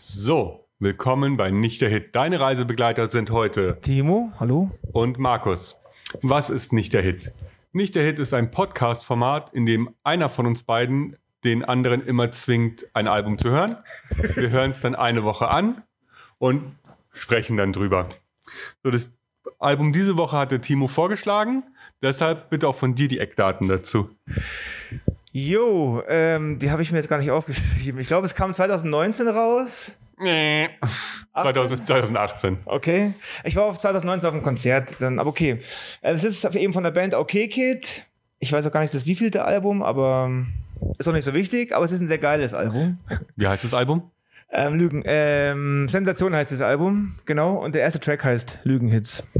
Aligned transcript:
So, 0.00 0.64
willkommen 0.78 1.36
bei 1.36 1.50
Nicht 1.50 1.80
der 1.80 1.88
Hit. 1.88 2.14
Deine 2.14 2.38
Reisebegleiter 2.38 3.08
sind 3.08 3.32
heute 3.32 3.78
Timo, 3.82 4.32
hallo. 4.38 4.70
und 4.92 5.18
Markus. 5.18 5.76
Was 6.22 6.50
ist 6.50 6.72
Nicht 6.72 6.92
der 6.94 7.02
Hit? 7.02 7.32
Nicht 7.72 7.96
der 7.96 8.04
Hit 8.04 8.20
ist 8.20 8.32
ein 8.32 8.52
Podcast-Format, 8.52 9.52
in 9.52 9.66
dem 9.66 9.90
einer 10.04 10.28
von 10.28 10.46
uns 10.46 10.62
beiden 10.62 11.16
den 11.42 11.64
anderen 11.64 12.06
immer 12.06 12.30
zwingt, 12.30 12.86
ein 12.94 13.08
Album 13.08 13.38
zu 13.38 13.50
hören. 13.50 13.76
Wir 14.36 14.50
hören 14.50 14.70
es 14.70 14.80
dann 14.82 14.94
eine 14.94 15.24
Woche 15.24 15.48
an 15.48 15.82
und 16.38 16.76
sprechen 17.12 17.56
dann 17.56 17.72
drüber. 17.72 18.08
So, 18.84 18.92
das 18.92 19.10
Album 19.58 19.92
diese 19.92 20.16
Woche 20.16 20.36
hatte 20.36 20.60
Timo 20.60 20.86
vorgeschlagen. 20.86 21.64
Deshalb 22.02 22.50
bitte 22.50 22.68
auch 22.68 22.76
von 22.76 22.94
dir 22.94 23.08
die 23.08 23.18
Eckdaten 23.18 23.66
dazu. 23.66 24.10
Jo, 25.32 26.02
ähm, 26.08 26.58
die 26.58 26.70
habe 26.70 26.82
ich 26.82 26.90
mir 26.90 26.98
jetzt 26.98 27.08
gar 27.08 27.18
nicht 27.18 27.30
aufgeschrieben. 27.30 28.00
Ich 28.00 28.06
glaube, 28.06 28.26
es 28.26 28.34
kam 28.34 28.52
2019 28.52 29.28
raus. 29.28 29.98
Nee. 30.20 30.68
2000, 31.34 31.86
2018. 31.86 32.58
Okay. 32.64 33.14
Ich 33.44 33.54
war 33.54 33.64
auf 33.64 33.78
2019 33.78 34.28
auf 34.28 34.34
einem 34.34 34.42
Konzert, 34.42 35.00
dann, 35.00 35.18
aber 35.18 35.30
okay. 35.30 35.58
Äh, 36.00 36.12
Es 36.12 36.24
ist 36.24 36.44
eben 36.56 36.72
von 36.72 36.82
der 36.82 36.90
Band 36.90 37.14
Okay 37.14 37.48
Kid. 37.48 38.04
Ich 38.40 38.52
weiß 38.52 38.66
auch 38.66 38.72
gar 38.72 38.80
nicht 38.80 38.94
das 38.94 39.06
wievielte 39.06 39.44
Album, 39.44 39.82
aber 39.82 40.26
ähm, 40.28 40.46
ist 40.98 41.08
auch 41.08 41.12
nicht 41.12 41.24
so 41.24 41.34
wichtig, 41.34 41.74
aber 41.74 41.84
es 41.84 41.92
ist 41.92 42.00
ein 42.00 42.08
sehr 42.08 42.18
geiles 42.18 42.54
Album. 42.54 42.98
Wie 43.36 43.46
heißt 43.46 43.64
das 43.64 43.74
Album? 43.74 44.10
Ähm, 44.50 44.74
Lügen, 44.74 45.02
ähm, 45.04 45.88
Sensation 45.88 46.34
heißt 46.34 46.52
das 46.52 46.62
Album, 46.62 47.12
genau, 47.26 47.56
und 47.62 47.74
der 47.74 47.82
erste 47.82 48.00
Track 48.00 48.24
heißt 48.24 48.60
Lügenhits. 48.64 49.30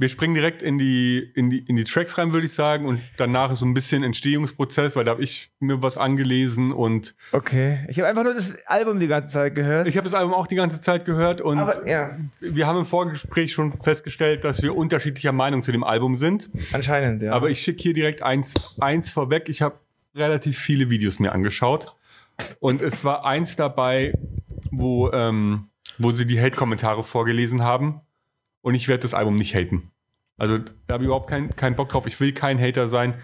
Wir 0.00 0.08
springen 0.08 0.34
direkt 0.34 0.62
in 0.62 0.78
die, 0.78 1.18
in 1.34 1.50
die, 1.50 1.58
in 1.58 1.74
die 1.74 1.82
Tracks 1.82 2.16
rein, 2.18 2.32
würde 2.32 2.46
ich 2.46 2.52
sagen. 2.52 2.86
Und 2.86 3.00
danach 3.16 3.50
ist 3.50 3.58
so 3.58 3.66
ein 3.66 3.74
bisschen 3.74 4.04
Entstehungsprozess, 4.04 4.94
weil 4.94 5.04
da 5.04 5.10
habe 5.10 5.24
ich 5.24 5.50
mir 5.58 5.82
was 5.82 5.98
angelesen 5.98 6.70
und 6.70 7.16
Okay. 7.32 7.84
Ich 7.88 7.98
habe 7.98 8.08
einfach 8.08 8.22
nur 8.22 8.34
das 8.34 8.54
Album 8.66 9.00
die 9.00 9.08
ganze 9.08 9.34
Zeit 9.34 9.56
gehört. 9.56 9.88
ich 9.88 9.96
habe 9.96 10.04
das 10.04 10.14
Album 10.14 10.34
auch 10.34 10.46
die 10.46 10.54
ganze 10.54 10.80
Zeit 10.80 11.04
gehört 11.04 11.40
und 11.40 11.58
aber 11.58 11.86
ja, 11.86 12.16
wir 12.40 12.68
haben 12.68 12.78
im 12.78 12.84
Vorgespräch 12.86 13.52
schon 13.52 13.72
festgestellt, 13.72 14.44
dass 14.44 14.62
wir 14.62 14.76
unterschiedlicher 14.76 15.32
Meinung 15.32 15.64
zu 15.64 15.72
dem 15.72 15.82
Album 15.82 16.14
sind. 16.14 16.48
anscheinend, 16.72 17.20
ja. 17.22 17.32
Aber 17.32 17.50
ich 17.50 17.60
schicke 17.60 17.82
hier 17.82 17.94
direkt 17.94 18.22
eins, 18.22 18.54
eins 18.78 19.10
vorweg. 19.10 19.48
Ich 19.48 19.62
habe 19.62 19.80
relativ 20.14 20.58
viele 20.58 20.90
Videos 20.90 21.18
mir 21.18 21.32
angeschaut 21.32 21.96
und 22.60 22.82
es 22.82 23.04
war 23.04 23.26
eins 23.26 23.56
dabei, 23.56 24.12
wo, 24.70 25.10
ähm, 25.10 25.70
wo 25.98 26.12
sie 26.12 26.24
die 26.26 26.40
Hate-Kommentare 26.40 27.02
vorgelesen 27.02 27.64
haben 27.64 28.00
und 28.68 28.74
ich 28.74 28.86
werde 28.88 29.02
das 29.02 29.14
Album 29.14 29.34
nicht 29.34 29.54
haten. 29.54 29.90
Also 30.36 30.58
da 30.58 30.94
habe 30.94 31.02
ich 31.04 31.06
überhaupt 31.06 31.28
keinen 31.30 31.56
keinen 31.56 31.74
Bock 31.74 31.88
drauf. 31.88 32.06
Ich 32.06 32.20
will 32.20 32.32
kein 32.32 32.60
Hater 32.60 32.86
sein. 32.86 33.14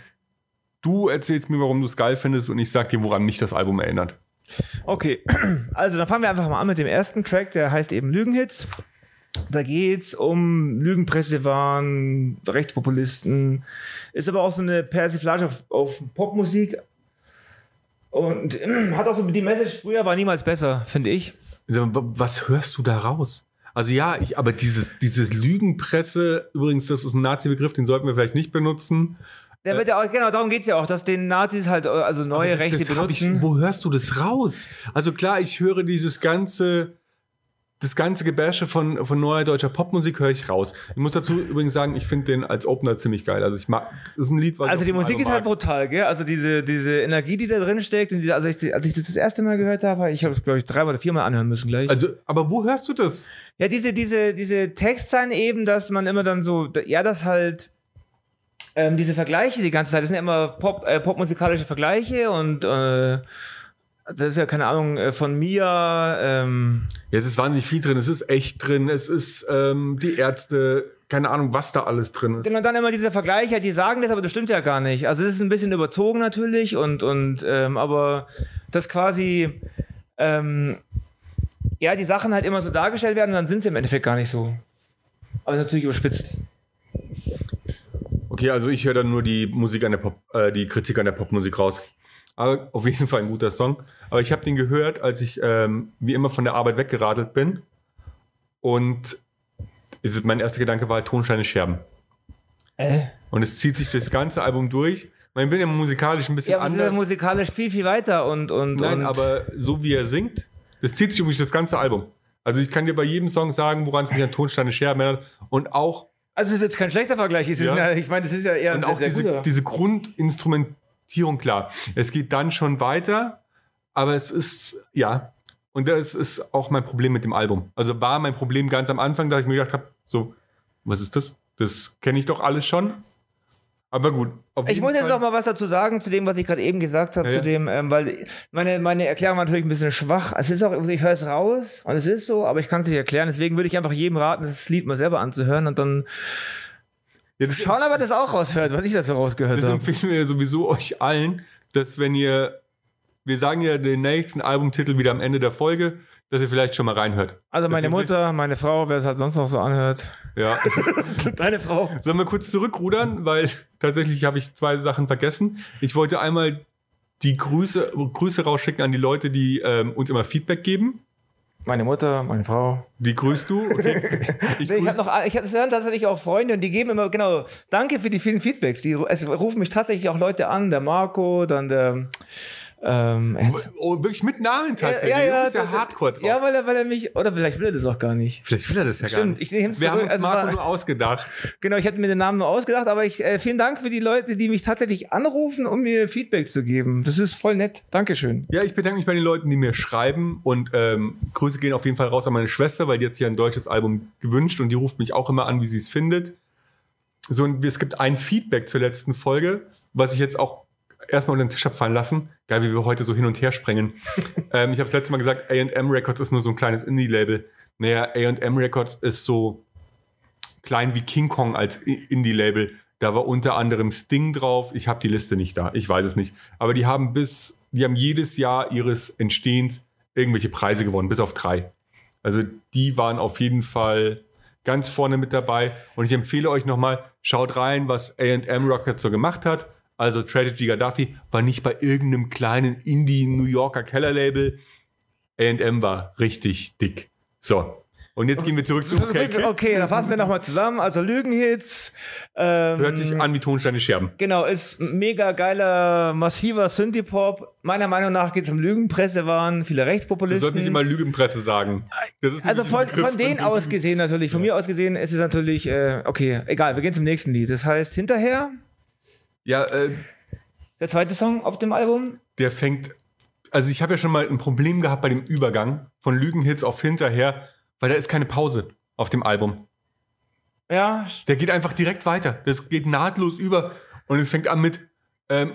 Du 0.83 1.09
erzählst 1.09 1.49
mir, 1.51 1.61
warum 1.61 1.81
du 1.81 1.87
es 1.87 1.97
geil 1.97 2.17
findest 2.17 2.51
und 2.51 2.59
ich 2.59 2.71
sag 2.71 2.89
dir, 2.89 3.03
woran 3.03 3.23
mich 3.25 3.39
das 3.39 3.53
Album 3.53 3.79
erinnert. 3.81 4.19
Okay, 4.85 5.23
also 5.75 5.97
dann 5.99 6.09
fangen 6.09 6.23
wir 6.23 6.31
einfach 6.31 6.49
mal 6.49 6.61
an 6.61 6.67
mit 6.67 6.79
dem 6.79 6.87
ersten 6.87 7.23
Track, 7.25 7.53
der 7.53 7.71
heißt 7.71 7.93
eben 7.93 8.11
Lügenhits. 8.11 8.67
Da 9.51 9.63
geht's 9.63 10.15
um 10.15 10.81
Lügenpressewahn, 10.81 12.37
Rechtspopulisten. 12.47 13.65
Ist 14.13 14.29
aber 14.29 14.43
auch 14.43 14.53
so 14.53 14.63
eine 14.63 14.83
Persiflage 14.83 15.47
auf, 15.47 15.63
auf 15.71 16.03
Popmusik. 16.15 16.77
Und 18.11 18.59
hat 18.97 19.07
auch 19.07 19.15
so 19.15 19.23
die 19.31 19.43
Message, 19.43 19.81
früher 19.83 20.05
war 20.05 20.17
niemals 20.17 20.43
besser, 20.45 20.83
finde 20.87 21.11
ich. 21.11 21.33
Also, 21.69 21.95
wa- 21.95 22.03
Was 22.05 22.49
hörst 22.49 22.77
du 22.79 22.83
da 22.83 22.99
raus? 22.99 23.47
Also 23.75 23.91
ja, 23.93 24.17
ich, 24.21 24.39
aber 24.39 24.53
dieses, 24.53 24.95
dieses 25.03 25.33
Lügenpresse, 25.33 26.51
übrigens, 26.55 26.87
das 26.87 27.05
ist 27.05 27.15
ein 27.15 27.21
Nazi-Begriff, 27.23 27.73
den 27.73 27.87
sollten 27.87 28.07
wir 28.07 28.15
vielleicht 28.15 28.35
nicht 28.37 28.53
benutzen. 28.53 29.17
Der 29.65 29.77
wird 29.77 29.89
ja 29.89 29.99
auch, 30.01 30.11
genau, 30.13 30.31
darum 30.31 30.51
geht's 30.51 30.67
ja 30.67 30.77
auch, 30.77 30.87
dass 30.87 31.05
den 31.05 31.27
Nazis 31.27 31.69
halt, 31.69 31.87
also 31.87 32.25
neue 32.25 32.51
Das- 32.53 32.61
Rechte 32.61 32.79
das 32.79 32.89
benutzen. 32.89 33.37
Ich, 33.37 33.43
wo 33.43 33.57
hörst 33.59 33.85
du 33.85 33.91
das 33.91 34.19
raus? 34.19 34.67
Also 34.93 35.13
klar, 35.13 35.41
ich 35.41 35.59
höre 35.59 35.83
dieses 35.83 36.21
ganze, 36.21 36.99
das 37.85 37.95
ganze 37.97 38.25
Gebäsche 38.25 38.67
von, 38.67 39.05
von 39.07 39.21
neuer 39.21 39.45
deutscher 39.45 39.69
Popmusik 39.69 40.19
höre 40.19 40.31
ich 40.31 40.49
raus. 40.49 40.73
Ich 40.91 40.97
muss 40.97 41.13
dazu 41.13 41.39
übrigens 41.41 41.73
sagen, 41.73 41.95
ich 41.95 42.07
finde 42.07 42.27
den 42.27 42.45
als 42.45 42.67
Opener 42.67 42.97
ziemlich 42.97 43.25
geil. 43.25 43.43
Also 43.43 43.57
ich 43.57 43.69
mag, 43.69 43.91
das 44.09 44.27
ist 44.27 44.31
ein 44.31 44.39
Lied, 44.39 44.59
was 44.59 44.71
Also 44.71 44.85
die 44.85 44.93
Musik 44.93 45.19
ist 45.21 45.31
halt 45.31 45.45
brutal, 45.45 45.89
gell? 45.89 46.05
Also 46.05 46.25
diese, 46.25 46.63
diese 46.63 47.01
Energie, 47.01 47.37
die 47.37 47.47
da 47.47 47.59
drin 47.59 47.81
steckt, 47.81 48.13
die, 48.13 48.33
also 48.33 48.49
ich, 48.49 48.75
als 48.75 48.87
ich 48.87 48.95
das 48.95 49.05
das 49.05 49.17
erste 49.17 49.43
Mal 49.43 49.59
gehört 49.59 49.85
habe, 49.85 50.11
ich 50.11 50.25
habe 50.25 50.35
es, 50.35 50.43
glaube 50.43 50.59
ich, 50.59 50.65
dreimal 50.65 50.95
oder 50.95 50.99
viermal 50.99 51.25
anhören 51.25 51.49
müssen 51.49 51.69
gleich. 51.69 51.91
Also, 51.91 52.09
aber 52.27 52.51
wo 52.51 52.65
hörst 52.65 52.89
du 52.89 52.95
das? 52.95 53.29
Ja, 53.59 53.69
diese, 53.69 53.93
diese, 53.93 54.35
diese 54.35 54.75
Textzeilen 54.75 55.31
eben, 55.31 55.65
dass 55.65 55.91
man 55.91 56.07
immer 56.07 56.23
dann 56.23 56.43
so, 56.43 56.73
ja, 56.87 57.03
das 57.03 57.25
halt, 57.25 57.71
ähm, 58.77 58.97
diese 58.97 59.15
Vergleiche 59.15 59.63
die 59.63 59.71
ganze 59.71 59.93
Zeit, 59.93 60.03
das 60.03 60.09
sind 60.09 60.17
ja 60.17 60.23
immer 60.23 60.49
Pop, 60.49 60.85
äh, 60.87 60.99
popmusikalische 60.99 61.65
Vergleiche 61.65 62.31
und 62.31 62.65
äh, 62.65 63.19
das 64.07 64.21
ist 64.21 64.37
ja 64.37 64.47
keine 64.47 64.67
Ahnung 64.67 64.97
äh, 64.97 65.13
von 65.13 65.39
Mia, 65.39 66.19
ähm, 66.21 66.83
Ja, 67.11 67.19
es 67.19 67.27
ist 67.27 67.39
wahnsinnig 67.39 67.67
viel 67.67 67.81
drin. 67.81 67.97
Es 67.97 68.09
ist 68.09 68.29
echt 68.29 68.67
drin. 68.67 68.89
Es 68.89 69.09
ist 69.09 69.47
ähm, 69.49 69.99
die 70.01 70.17
Ärzte. 70.17 70.91
Keine 71.09 71.31
Ahnung, 71.31 71.53
was 71.53 71.71
da 71.73 71.85
alles 71.85 72.13
drin 72.13 72.41
ist. 72.41 72.47
und 72.47 72.63
dann 72.63 72.77
immer 72.77 72.91
diese 72.91 73.11
Vergleiche, 73.11 73.61
die 73.61 73.73
sagen 73.73 74.01
das, 74.01 74.11
aber 74.11 74.23
das 74.23 74.31
stimmt 74.31 74.49
ja 74.49 74.61
gar 74.61 74.81
nicht. 74.81 75.07
Also 75.07 75.23
das 75.23 75.35
ist 75.35 75.41
ein 75.43 75.51
bisschen 75.51 75.71
überzogen 75.71 76.19
natürlich 76.19 76.77
und, 76.77 77.03
und 77.03 77.45
ähm, 77.47 77.77
aber 77.77 78.27
das 78.71 78.89
quasi, 78.89 79.61
ähm, 80.17 80.79
ja, 81.79 81.95
die 81.95 82.05
Sachen 82.05 82.33
halt 82.33 82.47
immer 82.47 82.63
so 82.63 82.71
dargestellt 82.71 83.17
werden 83.17 83.33
dann 83.33 83.47
sind 83.47 83.63
sie 83.63 83.69
im 83.69 83.77
Endeffekt 83.77 84.05
gar 84.05 84.17
nicht 84.17 84.31
so. 84.31 84.55
Aber 85.45 85.57
natürlich 85.57 85.85
überspitzt. 85.85 86.31
Okay, 88.31 88.51
also 88.51 88.71
ich 88.71 88.85
höre 88.87 88.95
dann 88.95 89.11
nur 89.11 89.23
die 89.23 89.47
Musik 89.47 89.85
an 89.85 89.93
der 89.93 89.99
Pop, 89.99 90.17
äh, 90.33 90.51
die 90.53 90.67
Kritik 90.67 90.99
an 90.99 91.05
der 91.05 91.13
Popmusik 91.13 91.59
raus. 91.59 91.83
Aber 92.37 92.69
auf 92.73 92.85
jeden 92.87 93.07
Fall 93.07 93.23
ein 93.23 93.29
guter 93.29 93.51
Song. 93.51 93.83
Aber 94.11 94.21
ich 94.21 94.33
habe 94.33 94.45
den 94.45 94.57
gehört, 94.57 95.01
als 95.01 95.21
ich 95.21 95.41
ähm, 95.43 95.93
wie 96.01 96.15
immer 96.15 96.31
von 96.31 96.45
der 96.45 96.55
Arbeit 96.55 96.77
weggeradelt 96.77 97.33
bin. 97.33 97.63
Und 98.61 99.17
ist, 100.03 100.25
mein 100.25 100.41
erster 100.41 100.59
Gedanke 100.59 100.89
war 100.89 101.05
Tonsteine 101.05 101.45
Scherben. 101.45 101.79
Äh? 102.77 103.01
Und 103.31 103.43
es 103.43 103.59
zieht 103.59 103.77
sich 103.77 103.91
das 103.91 104.11
ganze 104.11 104.43
Album 104.43 104.71
durch. 104.71 105.09
Ich 105.37 105.51
bin 105.51 105.61
ja 105.61 105.67
musikalisch 105.67 106.29
ein 106.29 106.37
bisschen 106.37 106.53
Ja, 106.53 106.59
aber 106.59 106.67
ist 106.69 106.77
ja 106.77 106.83
anders. 106.83 106.95
musikalisch 106.95 107.51
viel, 107.51 107.71
viel 107.71 107.85
weiter 107.85 108.27
und, 108.27 108.53
und, 108.53 108.77
Nein, 108.77 109.01
und 109.01 109.07
aber 109.07 109.47
so 109.55 109.83
wie 109.83 109.95
er 109.95 110.07
singt, 110.07 110.47
das 110.81 110.95
zieht 110.95 111.13
sich 111.13 111.23
durch 111.23 111.39
das 111.39 111.51
ganze 111.51 111.79
Album. 111.79 112.07
Also 112.45 112.61
ich 112.61 112.71
kann 112.71 112.87
dir 112.87 112.95
bei 112.95 113.03
jedem 113.03 113.29
Song 113.29 113.51
sagen, 113.51 113.87
woran 113.87 114.05
es 114.05 114.13
mich 114.13 114.23
an 114.23 114.31
Tonsteine 114.31 114.71
Scherben 114.71 115.01
erinnert. 115.01 115.27
Und 115.49 115.73
auch 115.73 116.07
Also 116.35 116.51
es 116.51 116.57
ist 116.57 116.63
jetzt 116.63 116.77
kein 116.77 116.91
schlechter 116.91 117.17
Vergleich. 117.17 117.49
Ja. 117.49 117.77
ja. 117.77 117.93
ich 117.93 118.07
meine, 118.09 118.23
das 118.23 118.33
ist 118.33 118.45
ja 118.45 118.55
eher 118.55 118.75
Und 118.77 118.85
auch 118.85 118.99
sehr 118.99 119.09
diese, 119.09 119.23
guter. 119.25 119.43
Grundinstrumentierung, 121.15 121.39
klar. 121.39 121.71
Es 121.95 122.11
geht 122.11 122.33
dann 122.33 122.51
schon 122.51 122.81
weiter, 122.81 123.43
aber 123.95 124.15
es 124.15 124.31
ist, 124.31 124.77
ja. 124.93 125.33
Und 125.73 125.89
das 125.89 126.15
ist 126.15 126.55
auch 126.55 126.71
mein 126.71 126.85
Problem 126.85 127.13
mit 127.13 127.25
dem 127.25 127.33
Album. 127.33 127.71
Also 127.75 128.01
war 128.01 128.19
mein 128.19 128.35
Problem 128.35 128.69
ganz 128.69 128.91
am 128.91 129.01
Anfang, 129.01 129.29
da 129.31 129.39
ich 129.39 129.47
mir 129.47 129.55
gedacht 129.57 129.73
habe, 129.73 129.89
so, 130.05 130.35
was 130.85 131.01
ist 131.01 131.17
das? 131.17 131.37
Das 131.57 131.99
kenne 132.01 132.19
ich 132.19 132.27
doch 132.27 132.41
alles 132.41 132.67
schon. 132.67 132.95
Aber 133.91 134.11
gut. 134.11 134.31
auf 134.57 134.69
ich 134.69 134.81
muss 134.81 134.93
jetzt 134.93 135.03
Fall- 135.03 135.11
noch 135.11 135.21
mal 135.21 135.33
was 135.33 135.45
dazu 135.45 135.67
sagen, 135.67 136.01
zu 136.01 136.11
dem, 136.11 136.27
was 136.27 136.37
ich 136.37 136.45
gerade 136.45 136.61
eben 136.61 136.81
gesagt 136.81 137.17
habe, 137.17 137.29
Ja, 137.29 137.37
zu 137.37 137.43
dem, 137.43 137.69
ähm, 137.69 137.93
weil 137.93 138.25
meine, 138.51 138.81
meine 138.81 139.07
Erklärung 139.07 139.39
war 139.39 139.45
natürlich 139.45 139.65
ein 139.65 139.69
bisschen 139.69 139.93
schwach. 139.93 140.33
Es 140.37 140.51
ist 140.51 140.65
auch, 140.65 140.73
ich 140.89 141.01
höre 141.01 141.13
es 141.13 141.25
raus 141.25 141.83
und 141.85 141.95
es 141.95 142.07
ist 142.07 142.27
so, 142.27 142.45
aber 142.45 142.59
ich 142.59 142.67
kann 142.69 142.81
es 142.81 142.89
nicht 142.89 142.97
erklären. 142.97 143.29
Deswegen 143.29 143.55
würde 143.57 143.69
ich 143.69 143.77
einfach 143.77 143.93
jedem 143.93 144.17
raten, 144.17 144.45
das 144.47 144.69
Lied 144.69 144.85
mal 144.87 144.97
selber 144.97 145.21
anzuhören 145.21 145.69
und 145.69 145.79
dann 145.79 146.07
Ja, 147.45 147.55
das, 147.55 147.57
schauen, 147.65 147.83
ob 147.83 147.91
er 147.91 147.99
das 147.99 148.13
auch 148.13 148.33
raushört, 148.33 148.73
was 148.73 148.85
ich 148.85 148.93
dazu 148.93 149.15
rausgehört 149.15 149.59
das 149.59 149.65
habe. 149.65 149.75
empfehlen 149.75 150.13
wir 150.13 150.27
sowieso 150.27 150.69
euch 150.69 151.01
allen, 151.01 151.43
dass 151.73 151.99
wenn 151.99 152.15
ihr, 152.15 152.61
wir 153.25 153.39
sagen 153.39 153.61
ja 153.61 153.79
den 153.79 154.03
nächsten 154.03 154.41
Albumtitel 154.41 154.99
wieder 154.99 155.11
am 155.11 155.21
Ende 155.21 155.41
der 155.41 155.51
Folge, 155.51 155.99
dass 156.31 156.43
ihr 156.43 156.49
vielleicht 156.49 156.75
schon 156.75 156.87
mal 156.87 156.95
reinhört. 156.95 157.39
Also 157.51 157.69
meine 157.69 157.89
Das 157.89 157.91
Mutter, 157.91 158.33
meine 158.33 158.57
Frau, 158.57 158.89
wer 158.89 158.97
es 158.97 159.05
halt 159.05 159.19
sonst 159.19 159.37
noch 159.37 159.47
so 159.47 159.61
anhört. 159.61 160.11
Ja. 160.37 160.59
Deine 161.37 161.61
Frau. 161.61 161.91
Sollen 162.01 162.19
wir 162.19 162.25
kurz 162.25 162.51
zurückrudern, 162.51 163.25
weil 163.25 163.49
tatsächlich 163.79 164.25
habe 164.25 164.39
ich 164.39 164.55
zwei 164.55 164.79
Sachen 164.79 165.07
vergessen. 165.07 165.59
Ich 165.81 165.95
wollte 165.95 166.19
einmal 166.21 166.65
die 167.23 167.37
Grüße, 167.37 167.93
Grüße 167.95 168.43
rausschicken 168.43 168.83
an 168.83 168.91
die 168.93 168.99
Leute, 168.99 169.31
die 169.31 169.61
ähm, 169.61 169.93
uns 169.93 170.11
immer 170.11 170.25
Feedback 170.25 170.65
geben. 170.65 171.01
Meine 171.67 171.85
Mutter, 171.85 172.23
meine 172.23 172.45
Frau. 172.45 172.79
Die 172.99 173.15
grüßt 173.15 173.49
du. 173.49 173.65
Okay. 173.71 174.21
Ich 174.59 174.71
Ich 174.71 174.77
grüß, 174.77 174.89
habe 174.89 174.99
noch, 174.99 175.25
ich 175.25 175.37
hatte 175.37 175.51
hören 175.51 175.71
tatsächlich 175.71 176.07
auch 176.07 176.19
Freunde 176.19 176.55
und 176.55 176.61
die 176.61 176.71
geben 176.71 176.91
immer, 176.91 177.09
genau, 177.09 177.47
danke 177.71 177.99
für 177.99 178.11
die 178.11 178.19
vielen 178.19 178.41
Feedbacks. 178.41 178.83
Die, 178.83 178.93
es 178.93 179.27
rufen 179.27 179.59
mich 179.59 179.71
tatsächlich 179.71 180.09
auch 180.11 180.19
Leute 180.19 180.49
an, 180.49 180.71
der 180.71 180.81
Marco, 180.81 181.47
dann 181.47 181.69
der, 181.69 182.09
ähm, 182.87 183.39
jetzt- 183.41 183.71
oh, 183.79 184.03
wirklich 184.03 184.23
mit 184.23 184.41
Namen 184.41 184.77
tatsächlich. 184.77 185.15
du 185.31 185.43
bist 185.45 185.55
ja 185.55 185.71
hardcore 185.73 186.13
drauf. 186.13 186.23
Ja, 186.23 186.43
weil 186.43 186.55
er, 186.55 186.67
weil 186.67 186.77
er 186.77 186.85
mich, 186.85 187.17
oder 187.17 187.33
vielleicht 187.33 187.59
will 187.59 187.67
er 187.67 187.73
das 187.73 187.85
auch 187.87 187.99
gar 187.99 188.15
nicht. 188.15 188.43
Vielleicht 188.45 188.69
will 188.69 188.77
er 188.77 188.85
das 188.85 189.01
ja 189.01 189.09
gar 189.09 189.19
Stimmt, 189.21 189.41
nicht. 189.41 189.53
ich 189.53 189.81
Wir 189.81 189.91
haben 189.91 190.01
uns 190.01 190.11
also 190.11 190.23
Marco 190.23 190.47
war- 190.47 190.53
nur 190.53 190.65
ausgedacht. 190.65 191.55
Genau, 191.61 191.77
ich 191.77 191.87
hatte 191.87 191.99
mir 191.99 192.09
den 192.09 192.19
Namen 192.19 192.39
nur 192.39 192.49
ausgedacht, 192.49 192.87
aber 192.89 193.05
ich, 193.07 193.25
äh, 193.25 193.39
vielen 193.39 193.57
Dank 193.59 193.81
für 193.81 193.89
die 193.89 194.01
Leute, 194.01 194.37
die 194.37 194.49
mich 194.51 194.63
tatsächlich 194.63 195.13
anrufen, 195.13 195.67
um 195.67 195.81
mir 195.81 196.09
Feedback 196.09 196.49
zu 196.49 196.63
geben. 196.63 197.05
Das 197.05 197.19
ist 197.19 197.35
voll 197.35 197.55
nett. 197.57 197.85
Dankeschön. 197.91 198.47
Ja, 198.51 198.63
ich 198.63 198.75
bedanke 198.75 198.99
mich 198.99 199.07
bei 199.07 199.15
den 199.15 199.23
Leuten, 199.23 199.49
die 199.49 199.57
mir 199.57 199.73
schreiben 199.73 200.41
und 200.43 200.71
ähm, 200.75 201.17
Grüße 201.33 201.59
gehen 201.61 201.73
auf 201.73 201.85
jeden 201.87 201.97
Fall 201.97 202.09
raus 202.09 202.27
an 202.27 202.35
meine 202.35 202.49
Schwester, 202.49 202.87
weil 202.87 202.99
die 202.99 203.07
hat 203.07 203.15
sich 203.15 203.27
ein 203.27 203.37
deutsches 203.37 203.67
Album 203.67 204.13
gewünscht 204.21 204.61
und 204.61 204.69
die 204.69 204.75
ruft 204.77 204.99
mich 204.99 205.15
auch 205.15 205.31
immer 205.31 205.47
an, 205.47 205.61
wie 205.63 205.67
sie 205.67 205.79
es 205.79 205.89
findet. 205.89 206.35
So, 207.29 207.45
und 207.45 207.65
es 207.65 207.79
gibt 207.79 207.99
ein 208.01 208.19
Feedback 208.19 208.69
zur 208.69 208.81
letzten 208.83 209.15
Folge, 209.15 209.63
was 209.95 210.13
ich 210.13 210.19
jetzt 210.19 210.39
auch 210.39 210.64
erstmal 211.09 211.35
unter 211.35 211.45
den 211.45 211.51
Tisch 211.51 211.67
abfallen 211.67 211.95
lassen. 211.95 212.29
Geil, 212.49 212.63
wie 212.63 212.73
wir 212.73 212.85
heute 212.85 213.05
so 213.05 213.15
hin 213.15 213.25
und 213.25 213.41
her 213.41 213.53
sprengen. 213.53 213.93
ähm, 214.53 214.73
ich 214.73 214.79
habe 214.79 214.85
das 214.85 214.93
letzte 214.93 215.13
Mal 215.13 215.19
gesagt, 215.19 215.51
AM 215.51 215.91
Records 215.91 216.21
ist 216.21 216.33
nur 216.33 216.43
so 216.43 216.51
ein 216.51 216.57
kleines 216.57 216.85
Indie-Label. 216.85 217.49
Naja, 217.79 218.09
AM 218.15 218.57
Records 218.57 218.97
ist 218.97 219.25
so 219.25 219.65
klein 220.63 220.95
wie 220.95 221.03
King 221.03 221.29
Kong 221.29 221.57
als 221.57 221.77
Indie-Label. 221.77 222.73
Da 222.99 223.15
war 223.15 223.27
unter 223.27 223.57
anderem 223.57 223.91
Sting 223.91 224.33
drauf. 224.33 224.75
Ich 224.75 224.89
habe 224.89 225.01
die 225.01 225.09
Liste 225.09 225.37
nicht 225.37 225.57
da. 225.57 225.71
Ich 225.75 225.89
weiß 225.89 226.07
es 226.07 226.17
nicht. 226.17 226.35
Aber 226.59 226.75
die 226.75 226.87
haben 226.87 227.13
bis, 227.13 227.59
die 227.73 227.85
haben 227.85 227.97
jedes 227.97 228.37
Jahr 228.37 228.73
ihres 228.73 229.11
Entstehens 229.11 229.85
irgendwelche 230.15 230.49
Preise 230.49 230.85
gewonnen, 230.85 231.09
bis 231.09 231.21
auf 231.21 231.35
drei. 231.35 231.73
Also 232.23 232.43
die 232.73 232.97
waren 232.97 233.19
auf 233.19 233.41
jeden 233.41 233.63
Fall 233.63 234.25
ganz 234.65 234.89
vorne 234.89 235.19
mit 235.19 235.33
dabei. 235.33 235.73
Und 235.97 236.07
ich 236.07 236.13
empfehle 236.13 236.49
euch 236.49 236.65
nochmal, 236.65 237.05
schaut 237.23 237.57
rein, 237.57 237.89
was 237.89 238.19
AM 238.19 238.67
Rocket 238.67 238.99
so 238.99 239.11
gemacht 239.11 239.45
hat. 239.45 239.69
Also 239.97 240.23
Tragedy 240.23 240.67
Gaddafi 240.67 241.17
war 241.31 241.43
nicht 241.43 241.63
bei 241.63 241.77
irgendeinem 241.81 242.29
kleinen 242.31 242.77
Indie-New 242.81 243.45
Yorker 243.45 243.83
Kellerlabel. 243.85 244.59
AM 245.41 245.83
war 245.83 246.15
richtig 246.19 246.79
dick. 246.79 247.11
So. 247.41 247.81
Und 248.17 248.29
jetzt 248.29 248.45
gehen 248.45 248.57
wir 248.57 248.65
zurück 248.65 248.85
zu 248.85 248.95
Okay, 248.95 249.25
Okay. 249.29 249.45
okay 249.45 249.75
dann 249.77 249.89
fassen 249.89 250.09
wir 250.09 250.17
nochmal 250.17 250.41
zusammen. 250.41 250.79
Also 250.79 251.01
Lügenhits. 251.03 251.95
Ähm, 252.37 252.79
Hört 252.79 252.97
sich 252.97 253.21
an 253.21 253.35
wie 253.35 253.41
Tonsteine 253.41 253.81
Scherben. 253.81 254.13
Genau, 254.19 254.45
ist 254.45 254.79
mega 254.81 255.33
geiler, 255.33 256.13
massiver 256.15 256.69
Synthie-Pop. 256.69 257.57
Meiner 257.63 257.89
Meinung 257.89 258.13
nach 258.13 258.33
geht 258.33 258.45
es 258.45 258.51
um 258.51 258.61
Lügenpresse, 258.61 259.27
waren 259.27 259.65
viele 259.65 259.83
Du 259.83 259.89
Rechtspopulisten. 259.89 260.43
sollst 260.43 260.57
nicht 260.57 260.69
immer 260.69 260.85
Lügenpresse 260.85 261.41
sagen. 261.41 261.87
Also 262.45 262.63
von, 262.63 262.87
von 262.87 263.17
denen 263.17 263.41
aus 263.41 263.69
gesehen 263.69 263.99
natürlich, 263.99 264.31
von 264.31 264.43
mir 264.43 264.55
aus 264.55 264.69
gesehen 264.69 264.95
ist 264.95 265.13
es 265.13 265.19
natürlich, 265.19 265.67
äh, 265.67 266.03
okay, 266.05 266.43
egal, 266.47 266.77
wir 266.77 266.83
gehen 266.83 266.95
zum 266.95 267.03
nächsten 267.05 267.33
Lied. 267.33 267.51
Das 267.51 267.65
heißt, 267.65 267.95
hinterher, 267.95 268.53
Ja, 269.45 269.65
äh, 269.65 269.91
der 270.81 270.89
zweite 270.89 271.15
Song 271.15 271.45
auf 271.45 271.59
dem 271.59 271.73
Album. 271.73 272.19
der 272.39 272.51
fängt. 272.51 272.91
Also 273.51 273.71
ich 273.71 273.83
habe 273.83 273.95
ja 273.95 273.99
schon 273.99 274.11
mal 274.11 274.29
ein 274.29 274.39
Problem 274.39 274.81
gehabt 274.81 275.03
bei 275.03 275.09
dem 275.09 275.23
Übergang 275.23 275.87
von 276.01 276.17
Lügenhits 276.19 276.65
auf 276.65 276.81
hinterher, 276.81 277.49
weil 277.79 277.89
da 277.91 277.95
ist 277.95 278.09
keine 278.09 278.25
Pause 278.27 278.69
auf 278.97 279.11
dem 279.11 279.23
Album. 279.23 279.69
Ja, 280.71 281.07
Der 281.29 281.37
geht 281.37 281.51
einfach 281.51 281.73
direkt 281.73 282.05
weiter. 282.07 282.43
Das 282.47 282.69
geht 282.69 282.87
nahtlos 282.87 283.39
über 283.39 283.73
und 284.07 284.19
es 284.19 284.31
fängt 284.31 284.49
an 284.49 284.61
mit, 284.61 284.81
ähm, 285.29 285.53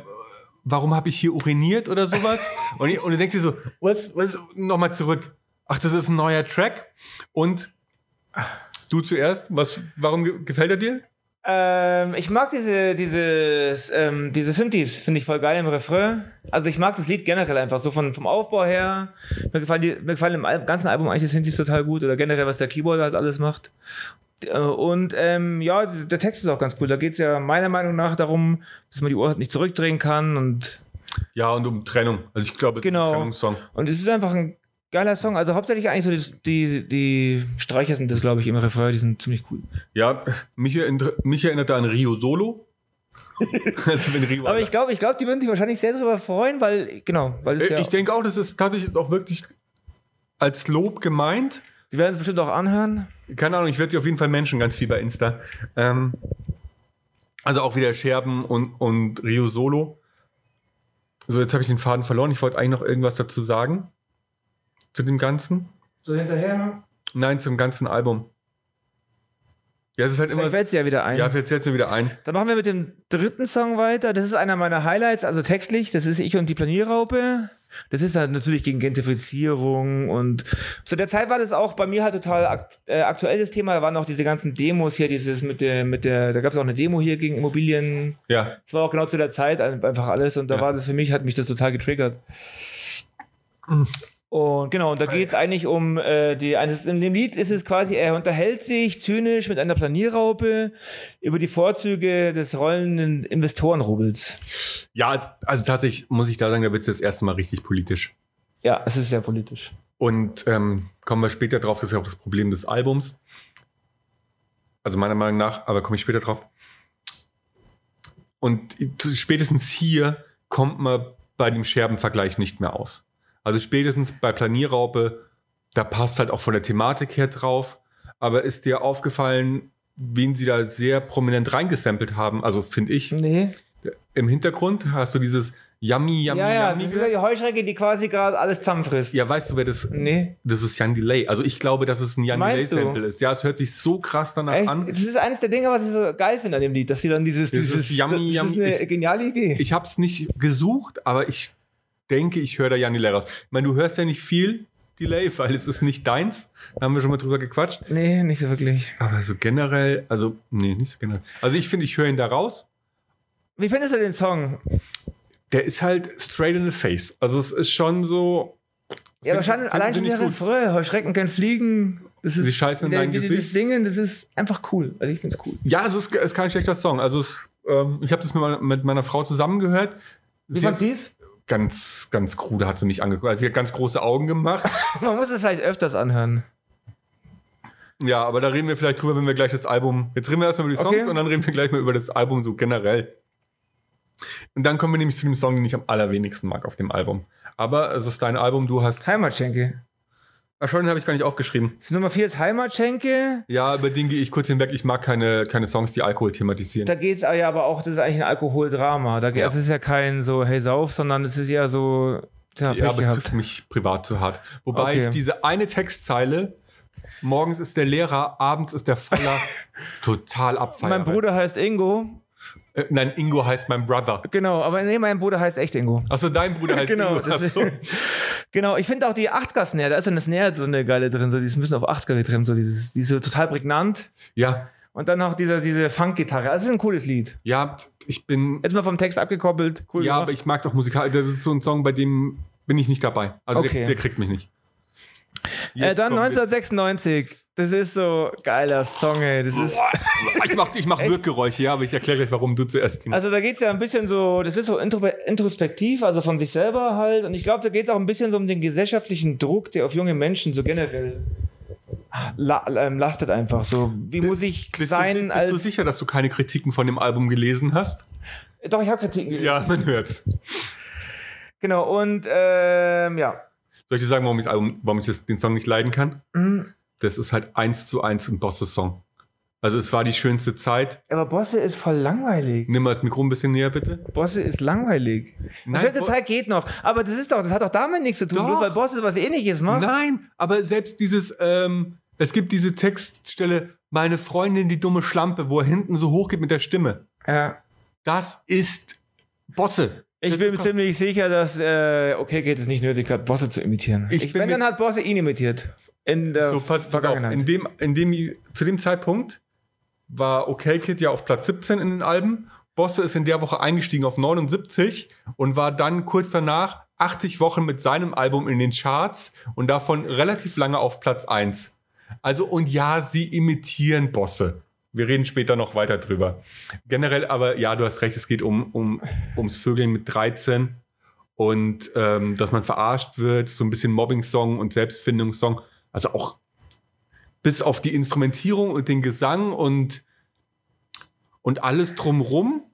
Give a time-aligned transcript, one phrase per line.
[0.64, 2.50] warum habe ich hier uriniert oder sowas?
[2.80, 5.36] und, ich- und du denkst dir so, was, was, nochmal zurück.
[5.66, 6.88] Ach, das ist ein neuer Track.
[7.34, 7.72] Und
[8.90, 11.02] du zuerst, was, warum ge- gefällt er dir?
[11.52, 16.24] Ähm, ich mag diese, dieses, ähm, diese Synthes, finde ich voll geil im Refrain.
[16.52, 19.10] Also ich mag das Lied generell einfach, so von, vom Aufbau her.
[19.52, 22.16] Mir gefallen, die, mir gefallen im Al ganzen Album eigentlich die Synthes total gut oder
[22.16, 23.72] generell, was der Keyboard halt alles macht.
[24.46, 26.88] Äh, Und ähm, ja, der Text ist auch ganz cool.
[26.88, 29.98] Da geht es ja meiner Meinung nach darum, dass man die Uhr halt nicht zurückdrehen
[30.00, 30.82] kann und
[31.34, 32.20] Ja, und um Trennung.
[32.34, 33.08] Also ich glaube, es ist Genau.
[33.08, 33.56] ein Trennungssong.
[33.74, 34.56] Und es ist einfach ein
[34.92, 35.38] geiler Song.
[35.38, 38.98] Also hauptsächlich eigentlich so die, die, die Streicher sind das, glaube ich, im Refrain, die
[38.98, 39.60] sind ziemlich cool.
[39.94, 40.24] Ja,
[40.56, 42.66] mich, erinnert, mich erinnert da an Rio Solo.
[43.86, 47.02] also Rio Aber ich glaube, ich glaube, die würden sich wahrscheinlich sehr darüber freuen, weil,
[47.06, 47.80] genau, weil Äh, ja.
[47.80, 49.46] ich denke auch, das ist tatsächlich auch wirklich
[50.38, 51.62] als Lob gemeint.
[51.90, 53.08] sie werden es bestimmt auch anhören.
[53.36, 55.40] Keine Ahnung, ich werde sie auf jeden Fall Menschen ganz viel bei Insta.
[55.76, 56.14] Ähm,
[57.44, 60.00] also auch wieder Scherben und, und Rio Solo.
[61.28, 62.32] So, jetzt habe ich den Faden verloren.
[62.32, 63.92] Ich wollte eigentlich noch irgendwas dazu sagen.
[64.94, 65.70] Zu dem Ganzen.
[66.02, 66.84] So hinterher.
[67.14, 68.30] Nein, zum ganzen Album.
[69.98, 70.42] Ja, es ist halt immer.
[70.44, 71.18] Vielleicht fällt es ja wieder ein.
[71.18, 72.10] Ja, fällt jetzt mir wieder ein.
[72.24, 74.14] Dann machen wir mit dem dritten Song weiter.
[74.14, 75.92] Das ist einer meiner Highlights, also textlich.
[75.92, 77.50] Das ist Ich und die Planierraupe.
[77.92, 80.44] Das ist halt natürlich gegen Gentrifizierung und
[80.86, 83.76] zu der Zeit war das auch bei mir halt total akt äh, aktuelles Thema.
[83.76, 86.58] Da waren auch diese ganzen Demos hier, dieses mit der, mit der, da gab es
[86.58, 88.18] auch eine Demo hier gegen Immobilien.
[88.28, 90.62] Ja, Das war auch genau zu der Zeit ein- einfach alles und da Ja.
[90.62, 92.18] war das für mich, hat mich das total getriggert.
[94.30, 97.50] Und genau, und da geht es eigentlich um äh, die, eines, in dem Lied ist
[97.50, 100.72] es quasi, er unterhält sich zynisch mit einer Planierraupe
[101.20, 104.88] über die Vorzüge des rollenden Investorenrubels.
[104.94, 105.10] ja
[105.42, 108.16] also tatsächlich muss ich da sagen, da wird es das erste Mal richtig politisch.
[108.62, 109.72] Ja, es ist sehr politisch.
[109.98, 113.20] Und ähm, kommen wir später drauf, das ist ja auch das Problem des Albums.
[114.84, 116.46] Also meiner Meinung nach, aber komme ich später drauf.
[118.40, 118.78] Und
[119.14, 121.06] spätestens hier kommt man
[121.36, 123.09] bei dem Scherbenvergleich nicht mehr aus.
[123.50, 125.26] Also spätestens bei Planierraupe,
[125.74, 127.80] da passt halt auch von der Thematik her drauf.
[128.20, 132.44] Aber ist dir aufgefallen, wen sie da sehr prominent reingesampelt haben?
[132.44, 133.52] Also finde ich, Nee.
[134.14, 136.84] im Hintergrund hast du dieses Yummy, Yummy, Ja, ja, Yummy.
[136.84, 139.14] das ist ja die Heuschrecke, die quasi gerade alles zusammenfrisst.
[139.14, 140.36] Ja, weißt du, wer das Nee.
[140.44, 141.28] das ist Jan Delay.
[141.28, 142.76] Also ich glaube, dass es ein Jan Meinst du?
[142.76, 143.22] Delay-Sample ist.
[143.22, 144.68] Ja, es hört sich so krass danach Echt?
[144.68, 144.86] an.
[144.88, 147.08] Das ist eines der Dinge, was ich so geil finde an dem Lied, dass sie
[147.08, 149.56] dann dieses, Dieses dieses, Yummy, das ist Yummy- eine ich- geniale Idee.
[149.58, 151.54] Ich habe es nicht gesucht, aber ich
[152.10, 153.26] denke, ich höre da Jan Delay raus.
[153.28, 154.66] Ich meine, du hörst ja nicht viel
[155.00, 156.50] Delay, weil es ist nicht deins.
[156.76, 157.84] Da haben wir schon mal drüber gequatscht.
[157.90, 158.88] nee, nicht so wirklich.
[159.00, 161.22] Aber so generell, also, nee, nicht so generell.
[161.42, 162.68] Also ich finde, ich höre ihn da raus.
[163.58, 164.60] Wie findest du den Song?
[165.52, 167.16] Der ist halt straight in the face.
[167.20, 168.58] Also es ist schon so.
[169.24, 170.20] Ja, wahrscheinlich allein schon der.
[170.20, 170.74] Refrain.
[170.74, 172.02] Heuschrecken können fliegen.
[172.22, 173.38] Das ist, Sie scheißen in der- dein Gesicht.
[173.38, 174.94] Das Singen, das ist einfach cool.
[175.00, 175.54] Also ich finde es cool.
[175.64, 177.00] Ja, es ist, es ist kein schlechter Song.
[177.00, 179.96] Also es, ähm, ich habe das mit meiner, mit meiner Frau zusammen gehört.
[180.48, 181.16] Wie Sie fand hat- sie's?
[181.50, 183.28] Ganz, ganz krude hat sie mich angeguckt.
[183.30, 184.70] Also sie hat ganz große Augen gemacht.
[185.02, 186.44] Man muss es vielleicht öfters anhören.
[188.02, 190.12] ja, aber da reden wir vielleicht drüber, wenn wir gleich das Album.
[190.16, 191.10] Jetzt reden wir erstmal über die Songs Okay.
[191.10, 193.14] und dann reden wir gleich mal über das Album so generell.
[194.56, 196.92] Und dann kommen wir nämlich zu dem Song, den ich am allerwenigsten mag auf dem
[196.92, 197.26] Album.
[197.58, 199.06] Aber es ist dein Album, du hast.
[199.08, 199.82] Heimatschenke.
[200.62, 201.80] Ach schon, den habe ich gar nicht aufgeschrieben.
[201.90, 203.46] Nummer 4 ist Heimatschenke.
[203.48, 204.72] Ja, über den gehe ich kurz hinweg.
[204.74, 206.86] Ich mag keine, keine Songs, die Alkohol thematisieren.
[206.86, 209.22] Da geht es ja aber auch, das ist eigentlich ein Alkoholdrama.
[209.22, 209.48] Da geht, Ja.
[209.48, 212.20] Es ist ja kein so, hey, sauf, sondern es ist ja so,
[212.56, 213.22] tja, ja, aber es gehabt.
[213.22, 214.42] trifft mich privat zu hart.
[214.66, 215.00] Wobei Okay.
[215.02, 216.58] ich diese eine Textzeile,
[217.22, 219.38] morgens ist der Lehrer, abends ist der Faller,
[220.02, 220.90] total abfeiere.
[220.90, 222.22] Mein Bruder heißt Ingo.
[222.74, 224.22] Äh, nein, Ingo heißt mein Brother.
[224.32, 226.04] Genau, aber nee, mein Bruder heißt echt Ingo.
[226.10, 227.30] Achso, dein Bruder heißt Genau, Ingo.
[227.30, 227.54] das.
[228.52, 231.40] Genau, ich finde auch die 8er-Snare, da ist eine Snare so eine geile drin, so
[231.40, 234.10] die ist ein bisschen auf 8er getrimmt, so dieses, die ist so total prägnant.
[234.36, 236.50] Ja, Und dann noch diese, diese Funk-Gitarre.
[236.50, 237.38] Also, Das ist ein cooles Lied.
[237.44, 237.76] ja,
[238.08, 238.60] ich bin.
[238.64, 239.84] Jetzt mal vom Text abgekoppelt.
[239.94, 240.22] Cool Ja, gemacht.
[240.24, 241.12] aber ich mag doch Musikal.
[241.12, 243.34] Das ist so ein Song, bei dem bin ich nicht dabei.
[243.46, 243.80] Also Okay.
[243.80, 244.50] der, der kriegt mich nicht.
[245.76, 247.38] Äh, dann kommt jetzt- 1996.
[247.56, 249.44] Das ist so geiler Song, ey.
[249.44, 249.78] Das ist,
[250.46, 253.02] Ich mach, ich mach Wirkgeräusche, ja, aber ich erkläre gleich, warum du zuerst.
[253.04, 253.14] Timo.
[253.14, 256.40] also da geht es ja ein bisschen so, das ist so intro, introspektiv, also von
[256.40, 257.26] sich selber halt.
[257.26, 259.86] Und ich glaube, da geht es auch ein bisschen so um den gesellschaftlichen Druck, der
[259.86, 261.22] auf junge Menschen so generell
[262.38, 263.66] la, ähm, lastet einfach.
[263.66, 265.50] So, wie muss ich bist, sein du, bist als...
[265.50, 268.06] du sicher, dass du keine Kritiken von dem Album gelesen hast?
[268.70, 269.46] Doch, ich habe Kritiken gelesen.
[269.46, 270.24] Ja, man hört's.
[271.60, 273.42] Genau, und ähm, ja.
[273.90, 276.22] Soll ich dir sagen, warum Album, warum ich das, den Song nicht leiden kann?
[276.34, 276.74] Mhm.
[277.00, 279.04] Das ist halt eins zu eins ein Bosse-Song.
[279.62, 281.04] Also es war die schönste Zeit.
[281.10, 282.70] Aber Bosse ist voll langweilig.
[282.70, 283.98] Nimm mal das Mikro ein bisschen näher, bitte.
[284.14, 285.36] Bosse ist langweilig.
[285.66, 286.66] Die Nein, schönste Bo- Zeit geht noch.
[286.82, 288.38] Aber das ist doch, das hat doch damit nichts zu tun.
[288.38, 288.48] Doch.
[288.48, 289.82] Bloß weil Bosse was ähnliches macht.
[289.82, 295.60] Nein, aber selbst dieses, ähm, es gibt diese Textstelle, meine Freundin, die dumme Schlampe, wo
[295.60, 297.08] er hinten so hoch geht mit der Stimme.
[297.28, 297.58] Ja.
[298.06, 298.98] Das ist
[299.56, 300.06] Bosse.
[300.22, 303.50] Ich bin mir ist- ziemlich sicher, dass äh, okay geht es nicht nötig hat, Bosse
[303.50, 304.08] zu imitieren.
[304.12, 305.70] Ich Ich bin wenn, dann hat Bosse ihn imitiert.
[306.06, 307.34] In der so, pass, pass auf, Vergangenheit.
[307.34, 309.42] in dem, in dem, zu dem Zeitpunkt
[310.08, 312.50] war Okay Kid ja auf Platz 17 in den Alben.
[312.76, 317.64] Bosse ist in der Woche eingestiegen auf 79 und war dann kurz danach 80 Wochen
[317.66, 321.74] mit seinem Album in den Charts und davon relativ lange auf Platz 1.
[322.22, 324.64] Also, und ja, sie imitieren Bosse.
[324.92, 326.42] Wir reden später noch weiter drüber.
[326.88, 329.02] Generell aber, ja, du hast recht, es geht um, um,
[329.38, 330.76] ums Vögeln mit 13
[331.36, 335.62] und ähm, dass man verarscht wird, so ein bisschen Mobbing-Song und Selbstfindungssong.
[335.92, 336.40] Also auch
[337.44, 340.04] bis auf die Instrumentierung und den Gesang und,
[341.42, 342.69] und alles drumrum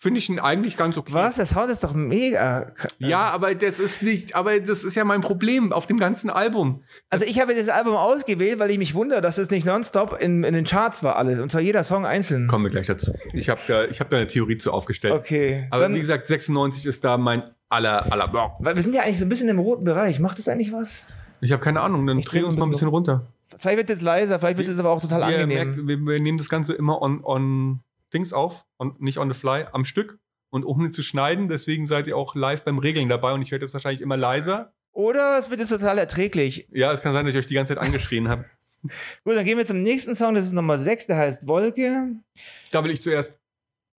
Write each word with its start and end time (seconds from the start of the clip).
finde 0.00 0.20
ich 0.20 0.28
ihn 0.28 0.38
eigentlich 0.38 0.76
ganz 0.76 0.96
okay. 0.96 1.12
was? 1.12 1.36
Das 1.36 1.50
Sound 1.50 1.70
ist 1.70 1.82
doch 1.82 1.92
mega. 1.92 2.72
Ja, 3.00 3.30
aber 3.30 3.54
das 3.54 3.80
ist 3.80 4.02
nicht, 4.02 4.36
aber 4.36 4.60
das 4.60 4.84
ist 4.84 4.94
ja 4.94 5.04
mein 5.04 5.20
Problem 5.20 5.72
auf 5.72 5.86
dem 5.86 5.98
ganzen 5.98 6.30
Album. 6.30 6.84
Also 7.10 7.24
ich 7.24 7.40
habe 7.40 7.54
das 7.54 7.68
Album 7.68 7.96
ausgewählt, 7.96 8.60
weil 8.60 8.70
ich 8.70 8.78
mich 8.78 8.94
wundere, 8.94 9.20
dass 9.20 9.38
es 9.38 9.50
nicht 9.50 9.66
nonstop 9.66 10.16
in, 10.20 10.44
in 10.44 10.54
den 10.54 10.64
Charts 10.64 11.02
war 11.02 11.16
alles. 11.16 11.40
Und 11.40 11.50
zwar 11.50 11.60
jeder 11.60 11.82
Song 11.82 12.06
einzeln. 12.06 12.46
Kommen 12.46 12.64
wir 12.64 12.70
gleich 12.70 12.86
dazu. 12.86 13.12
Ich 13.32 13.48
habe 13.48 13.60
da, 13.66 13.84
ich 13.86 13.98
hab 13.98 14.08
da 14.08 14.18
eine 14.18 14.28
Theorie 14.28 14.56
zu 14.56 14.72
aufgestellt. 14.72 15.14
Okay. 15.14 15.66
Aber 15.70 15.82
dann, 15.82 15.94
wie 15.94 16.00
gesagt, 16.00 16.26
96 16.26 16.86
ist 16.86 17.04
da 17.04 17.18
mein 17.18 17.42
aller, 17.68 18.10
aller 18.12 18.28
Bock. 18.28 18.52
weil 18.60 18.76
wir 18.76 18.82
sind 18.82 18.94
ja 18.94 19.02
eigentlich 19.02 19.18
so 19.18 19.26
ein 19.26 19.28
bisschen 19.28 19.48
im 19.48 19.58
roten 19.58 19.84
Bereich. 19.84 20.20
Macht 20.20 20.38
das 20.38 20.48
eigentlich 20.48 20.72
was? 20.72 21.06
Ich 21.40 21.50
habe 21.52 21.62
keine 21.62 21.80
Ahnung, 21.80 22.06
dann 22.06 22.20
drehen 22.20 22.42
dreh 22.42 22.42
uns 22.46 22.54
ein 22.54 22.60
mal 22.60 22.66
ein 22.66 22.70
bisschen 22.70 22.86
bisschen 22.86 22.88
runter. 22.88 23.26
Vielleicht 23.56 23.78
wird 23.78 23.90
es 23.90 24.02
leiser, 24.02 24.38
vielleicht 24.38 24.58
wird 24.58 24.68
es 24.68 24.78
aber 24.78 24.90
auch 24.90 25.00
total 25.00 25.20
Wir, 25.20 25.40
angenehm. 25.40 25.48
merkt, 25.48 25.86
wir, 25.86 25.98
wir 25.98 26.20
nehmen 26.20 26.38
das 26.38 26.48
Ganze 26.48 26.74
immer 26.74 27.00
on, 27.02 27.24
on 27.24 27.80
Dings 28.12 28.32
auf, 28.32 28.66
on, 28.78 28.96
nicht 28.98 29.18
on 29.18 29.32
the 29.32 29.38
fly, 29.38 29.66
am 29.72 29.84
Stück 29.84 30.18
und 30.50 30.64
ohne 30.64 30.90
zu 30.90 31.02
schneiden. 31.02 31.46
Deswegen 31.46 31.86
seid 31.86 32.06
ihr 32.06 32.16
auch 32.16 32.34
live 32.34 32.64
beim 32.64 32.78
Regeln 32.78 33.08
dabei 33.08 33.32
und 33.32 33.42
ich 33.42 33.50
werde 33.50 33.64
jetzt 33.64 33.74
wahrscheinlich 33.74 34.00
immer 34.00 34.16
leiser. 34.16 34.72
Oder 34.92 35.38
es 35.38 35.50
wird 35.50 35.60
jetzt 35.60 35.70
total 35.70 35.98
erträglich. 35.98 36.68
Ja, 36.72 36.92
es 36.92 37.00
kann 37.00 37.12
sein, 37.12 37.24
dass 37.24 37.34
ich 37.34 37.38
euch 37.38 37.46
die 37.46 37.54
ganze 37.54 37.74
Zeit 37.74 37.82
angeschrien 37.82 38.28
habe. 38.28 38.44
Gut, 39.24 39.36
dann 39.36 39.44
gehen 39.44 39.58
wir 39.58 39.64
zum 39.64 39.82
nächsten 39.82 40.14
Song. 40.14 40.34
Das 40.34 40.44
ist 40.44 40.52
Nummer 40.52 40.78
6, 40.78 41.06
der 41.06 41.16
heißt 41.16 41.48
Wolke. 41.48 42.14
Da 42.70 42.82
will 42.82 42.90
ich 42.90 43.02
zuerst. 43.02 43.40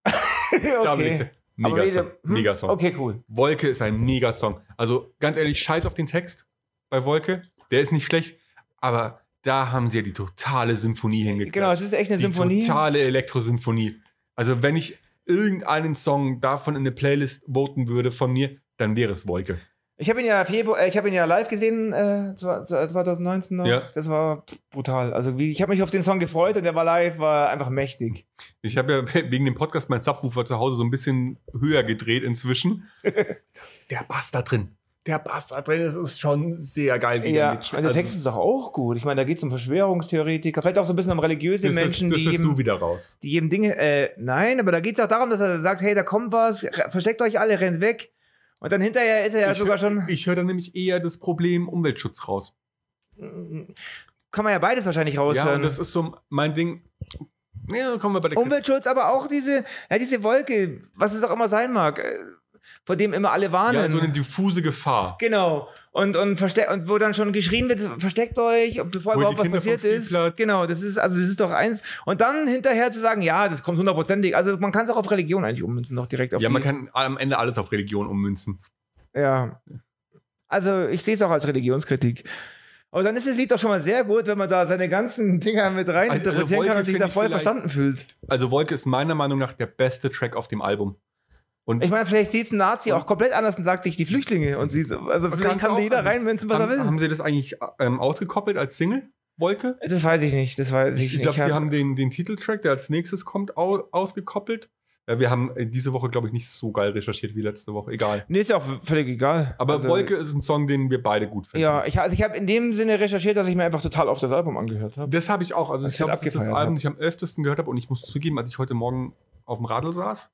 Da 0.52 0.98
will 0.98 1.06
ich 1.06 1.12
okay. 1.12 1.16
zuerst. 1.16 1.40
Megasong. 1.60 2.06
hm? 2.24 2.32
Megasong. 2.32 2.70
Okay, 2.70 2.94
cool. 2.98 3.22
Wolke 3.28 3.68
ist 3.68 3.82
ein 3.82 4.00
Megasong. 4.00 4.60
Also 4.76 5.12
ganz 5.20 5.36
ehrlich, 5.36 5.60
scheiß 5.60 5.84
auf 5.86 5.94
den 5.94 6.06
Text 6.06 6.46
bei 6.88 7.04
Wolke. 7.04 7.42
Der 7.70 7.80
ist 7.80 7.92
nicht 7.92 8.06
schlecht, 8.06 8.38
aber 8.78 9.20
da 9.42 9.70
haben 9.72 9.88
sie 9.90 9.98
ja 9.98 10.02
die 10.04 10.12
totale 10.12 10.76
Symphonie 10.76 11.22
hingekriegt. 11.24 11.54
Genau, 11.54 11.70
es 11.72 11.80
ist 11.80 11.92
echt 11.94 12.10
eine 12.10 12.18
die 12.18 12.22
Symphonie. 12.22 12.66
totale 12.66 13.00
Elektrosymphonie. 13.00 13.96
Also 14.36 14.62
wenn 14.62 14.76
ich 14.76 14.98
irgendeinen 15.26 15.94
Song 15.94 16.40
davon 16.40 16.74
in 16.74 16.80
eine 16.82 16.92
Playlist 16.92 17.44
voten 17.46 17.88
würde 17.88 18.10
von 18.12 18.32
mir, 18.32 18.56
dann 18.76 18.96
wäre 18.96 19.12
es 19.12 19.26
Wolke. 19.28 19.58
Ich 19.96 20.08
habe 20.08 20.20
ihn 20.20 20.26
ja 20.26 20.42
Februar, 20.46 20.80
äh, 20.80 20.88
ich 20.88 20.96
habe 20.96 21.08
ihn 21.08 21.14
ja 21.14 21.26
live 21.26 21.48
gesehen, 21.48 21.92
äh, 21.92 22.32
zwa- 22.34 22.64
2019 22.64 23.58
noch. 23.58 23.66
Ja. 23.66 23.82
Das 23.92 24.08
war 24.08 24.44
brutal. 24.70 25.12
Also 25.12 25.36
wie, 25.38 25.50
ich 25.52 25.60
habe 25.60 25.72
mich 25.72 25.82
auf 25.82 25.90
den 25.90 26.02
Song 26.02 26.18
gefreut 26.18 26.56
und 26.56 26.62
der 26.64 26.74
war 26.74 26.84
live, 26.84 27.18
war 27.18 27.50
einfach 27.50 27.68
mächtig. 27.68 28.26
Ich 28.62 28.78
habe 28.78 28.92
ja 29.14 29.14
wegen 29.30 29.44
dem 29.44 29.54
Podcast 29.54 29.90
mein 29.90 30.00
Subwoofer 30.00 30.46
zu 30.46 30.56
Hause 30.58 30.76
so 30.76 30.84
ein 30.84 30.90
bisschen 30.90 31.38
höher 31.52 31.82
gedreht 31.82 32.22
inzwischen. 32.22 32.88
der 33.04 34.04
Bass 34.08 34.30
da 34.30 34.40
drin. 34.40 34.74
Der 35.06 35.18
Bass 35.18 35.46
da 35.48 35.62
drin, 35.62 35.82
das 35.82 35.94
ist 35.94 36.20
schon 36.20 36.52
sehr 36.52 36.98
geil. 36.98 37.22
Wie 37.22 37.30
Ja, 37.30 37.54
der 37.54 37.58
und 37.58 37.72
der 37.72 37.78
Also 37.78 37.92
Text 37.92 38.16
ist 38.16 38.26
doch 38.26 38.36
auch 38.36 38.70
gut. 38.72 38.98
Ich 38.98 39.04
meine, 39.04 39.20
da 39.22 39.24
geht 39.24 39.38
es 39.38 39.42
um 39.42 39.48
Verschwörungstheoretiker, 39.48 40.60
vielleicht 40.60 40.76
auch 40.78 40.84
so 40.84 40.92
ein 40.92 40.96
bisschen 40.96 41.12
um 41.12 41.18
religiöse 41.20 41.68
das, 41.68 41.74
Menschen, 41.74 42.10
das, 42.10 42.18
das 42.18 42.24
die 42.24 42.30
jedem, 42.32 42.50
du 42.50 42.58
wieder 42.58 42.74
raus. 42.74 43.16
die 43.22 43.30
jedem 43.30 43.48
Dinge. 43.48 43.76
Äh, 43.76 44.10
nein, 44.18 44.60
aber 44.60 44.72
da 44.72 44.80
geht 44.80 44.98
es 44.98 45.04
auch 45.04 45.08
darum, 45.08 45.30
dass 45.30 45.40
er 45.40 45.58
sagt, 45.60 45.80
hey, 45.80 45.94
da 45.94 46.02
kommt 46.02 46.32
was, 46.32 46.66
versteckt 46.90 47.22
euch 47.22 47.40
alle, 47.40 47.58
rennt 47.60 47.80
weg. 47.80 48.12
Und 48.58 48.72
dann 48.72 48.82
hinterher 48.82 49.24
ist 49.24 49.32
er 49.32 49.40
ja 49.40 49.52
ich 49.52 49.58
sogar 49.58 49.72
hör, 49.72 49.78
schon. 49.78 50.04
Ich 50.08 50.26
höre 50.26 50.36
dann 50.36 50.44
nämlich 50.46 50.76
eher 50.76 51.00
das 51.00 51.16
Problem 51.16 51.66
Umweltschutz 51.66 52.28
raus. 52.28 52.54
Kann 54.30 54.44
man 54.44 54.52
ja 54.52 54.58
beides 54.58 54.84
wahrscheinlich 54.84 55.14
Ja, 55.16 55.22
raushören. 55.22 55.56
und 55.56 55.62
das 55.62 55.78
ist 55.78 55.92
so 55.92 56.14
mein 56.28 56.52
Ding. 56.54 56.84
Ja, 57.72 57.96
kommen 57.98 58.16
wir 58.16 58.20
bei 58.20 58.28
der 58.28 58.38
Umweltschutz, 58.38 58.86
aber 58.86 59.14
auch 59.14 59.28
diese, 59.28 59.64
ja, 59.90 59.98
diese 59.98 60.22
Wolke, 60.22 60.78
was 60.94 61.14
es 61.14 61.24
auch 61.24 61.30
immer 61.30 61.48
sein 61.48 61.72
mag, 61.72 61.98
äh, 61.98 62.18
vor 62.84 62.96
dem 62.96 63.12
immer 63.12 63.32
alle 63.32 63.52
warnen. 63.52 63.74
Ja, 63.74 63.88
so 63.88 63.98
eine 63.98 64.10
diffuse 64.10 64.62
Gefahr. 64.62 65.16
Genau. 65.18 65.68
Und, 65.92 66.16
und, 66.16 66.40
und 66.40 66.88
wo 66.88 66.98
dann 66.98 67.14
schon 67.14 67.32
geschrien 67.32 67.68
wird, 67.68 67.80
versteckt 68.00 68.38
euch, 68.38 68.80
bevor 68.90 69.14
Holt 69.14 69.22
überhaupt 69.22 69.38
was 69.40 69.48
passiert 69.50 69.82
ist. 69.82 70.16
Genau, 70.36 70.66
das 70.66 70.82
ist, 70.82 70.98
also 70.98 71.18
das 71.20 71.28
ist 71.28 71.40
doch 71.40 71.50
eins. 71.50 71.82
Und 72.06 72.20
dann 72.20 72.46
hinterher 72.46 72.90
zu 72.92 73.00
sagen, 73.00 73.22
ja, 73.22 73.48
das 73.48 73.62
kommt 73.64 73.78
hundertprozentig. 73.78 74.36
Also 74.36 74.56
man 74.58 74.70
kann 74.70 74.84
es 74.84 74.90
auch 74.90 74.96
auf 74.96 75.10
Religion 75.10 75.44
eigentlich 75.44 75.64
ummünzen, 75.64 75.96
noch 75.96 76.06
direkt 76.06 76.34
auf 76.34 76.42
Ja, 76.42 76.48
man 76.48 76.62
kann 76.62 76.88
am 76.92 77.18
Ende 77.18 77.38
alles 77.38 77.58
auf 77.58 77.72
Religion 77.72 78.06
ummünzen. 78.06 78.60
Ja. 79.14 79.60
Also 80.46 80.86
ich 80.86 81.02
sehe 81.02 81.14
es 81.14 81.22
auch 81.22 81.30
als 81.30 81.46
Religionskritik. 81.46 82.24
Aber 82.92 83.04
dann 83.04 83.16
ist 83.16 83.26
das 83.26 83.36
Lied 83.36 83.50
doch 83.52 83.58
schon 83.58 83.70
mal 83.70 83.80
sehr 83.80 84.02
gut, 84.04 84.26
wenn 84.26 84.38
man 84.38 84.48
da 84.48 84.66
seine 84.66 84.88
ganzen 84.88 85.38
Dinger 85.40 85.70
mit 85.70 85.88
rein 85.88 86.10
Also- 86.10 86.30
also 86.30 86.42
interpretieren 86.42 86.58
Wolke 86.58 86.68
kann 86.68 86.78
und 86.78 86.84
sich 86.84 86.98
da 86.98 87.08
voll 87.08 87.28
verstanden 87.30 87.68
fühlt. 87.68 88.06
Also 88.28 88.50
Wolke 88.50 88.74
ist 88.74 88.86
meiner 88.86 89.14
Meinung 89.14 89.38
nach 89.38 89.52
der 89.52 89.66
beste 89.66 90.10
Track 90.10 90.36
auf 90.36 90.48
dem 90.48 90.62
Album. 90.62 90.96
Und 91.70 91.84
Ich 91.84 91.90
meine, 91.90 92.04
vielleicht 92.06 92.32
sieht 92.32 92.46
es 92.46 92.52
ein 92.52 92.56
Nazi 92.58 92.92
auch 92.92 93.06
komplett 93.06 93.32
anders 93.32 93.56
und 93.56 93.64
sagt 93.64 93.84
sich 93.84 93.96
die 93.96 94.04
Flüchtlinge 94.04 94.58
und 94.58 94.72
sieht, 94.72 94.90
also 94.92 95.30
vielleicht 95.30 95.58
kann 95.58 95.80
jeder 95.80 95.98
haben. 95.98 96.06
reinmünzen, 96.08 96.48
was 96.50 96.58
er 96.58 96.68
will. 96.68 96.80
haben 96.80 96.98
sie 96.98 97.08
das 97.08 97.20
eigentlich 97.20 97.56
ähm, 97.78 98.00
ausgekoppelt 98.00 98.56
als 98.56 98.76
Single? 98.76 99.02
Wolke? 99.36 99.78
Das 99.86 100.02
weiß 100.04 100.20
ich 100.22 100.32
nicht, 100.34 100.58
das 100.58 100.70
weiß 100.72 100.96
ich, 100.98 101.04
Ich, 101.04 101.12
nicht. 101.12 101.22
glaube, 101.22 101.36
sie 101.36 101.42
hab- 101.44 101.52
haben 101.52 101.70
den, 101.70 101.96
den 101.96 102.10
Titeltrack, 102.10 102.60
der 102.62 102.72
als 102.72 102.90
nächstes 102.90 103.24
kommt, 103.24 103.56
au, 103.56 103.84
ausgekoppelt. 103.90 104.68
Ja, 105.08 105.18
wir 105.18 105.30
haben 105.30 105.50
äh, 105.56 105.66
diese 105.66 105.92
Woche, 105.94 106.08
glaube 106.10 106.26
ich, 106.26 106.32
nicht 106.32 106.48
so 106.48 106.70
geil 106.72 106.90
recherchiert 106.92 107.34
wie 107.34 107.40
letzte 107.40 107.72
Woche. 107.72 107.90
Egal. 107.92 108.24
Nee, 108.28 108.40
ist 108.40 108.50
ja 108.50 108.56
auch 108.58 108.64
völlig 108.82 109.08
egal. 109.08 109.54
Aber 109.58 109.74
also, 109.74 109.88
Wolke 109.88 110.14
ist 110.14 110.34
ein 110.34 110.40
Song, 110.42 110.66
den 110.66 110.90
wir 110.90 111.02
beide 111.02 111.26
gut 111.26 111.46
finden. 111.46 111.62
Ja, 111.62 111.84
ich, 111.86 111.98
also 111.98 112.12
ich 112.14 112.22
habe 112.22 112.36
in 112.36 112.46
dem 112.46 112.72
Sinne 112.74 113.00
recherchiert, 113.00 113.36
dass 113.36 113.48
ich 113.48 113.56
mir 113.56 113.64
einfach 113.64 113.80
total 113.80 114.08
oft 114.08 114.22
das 114.22 114.30
Album 114.30 114.56
angehört 114.58 114.96
habe. 114.98 115.10
Das 115.10 115.28
habe 115.30 115.42
ich 115.42 115.54
auch. 115.54 115.70
Also 115.70 115.84
Das 115.84 115.92
ich 115.94 115.96
glaube, 115.98 116.12
das 116.12 116.22
ist 116.22 116.36
das 116.36 116.48
Album, 116.48 116.74
das 116.74 116.82
ich 116.84 116.86
am 116.86 116.98
öftesten 116.98 117.42
gehört 117.42 117.58
habe. 117.58 117.70
Und 117.70 117.76
ich 117.78 117.88
muss 117.88 118.02
zugeben, 118.02 118.38
als 118.38 118.50
ich 118.50 118.58
heute 118.58 118.74
Morgen 118.74 119.14
auf 119.46 119.58
dem 119.58 119.64
Radl 119.64 119.92
saß, 119.92 120.30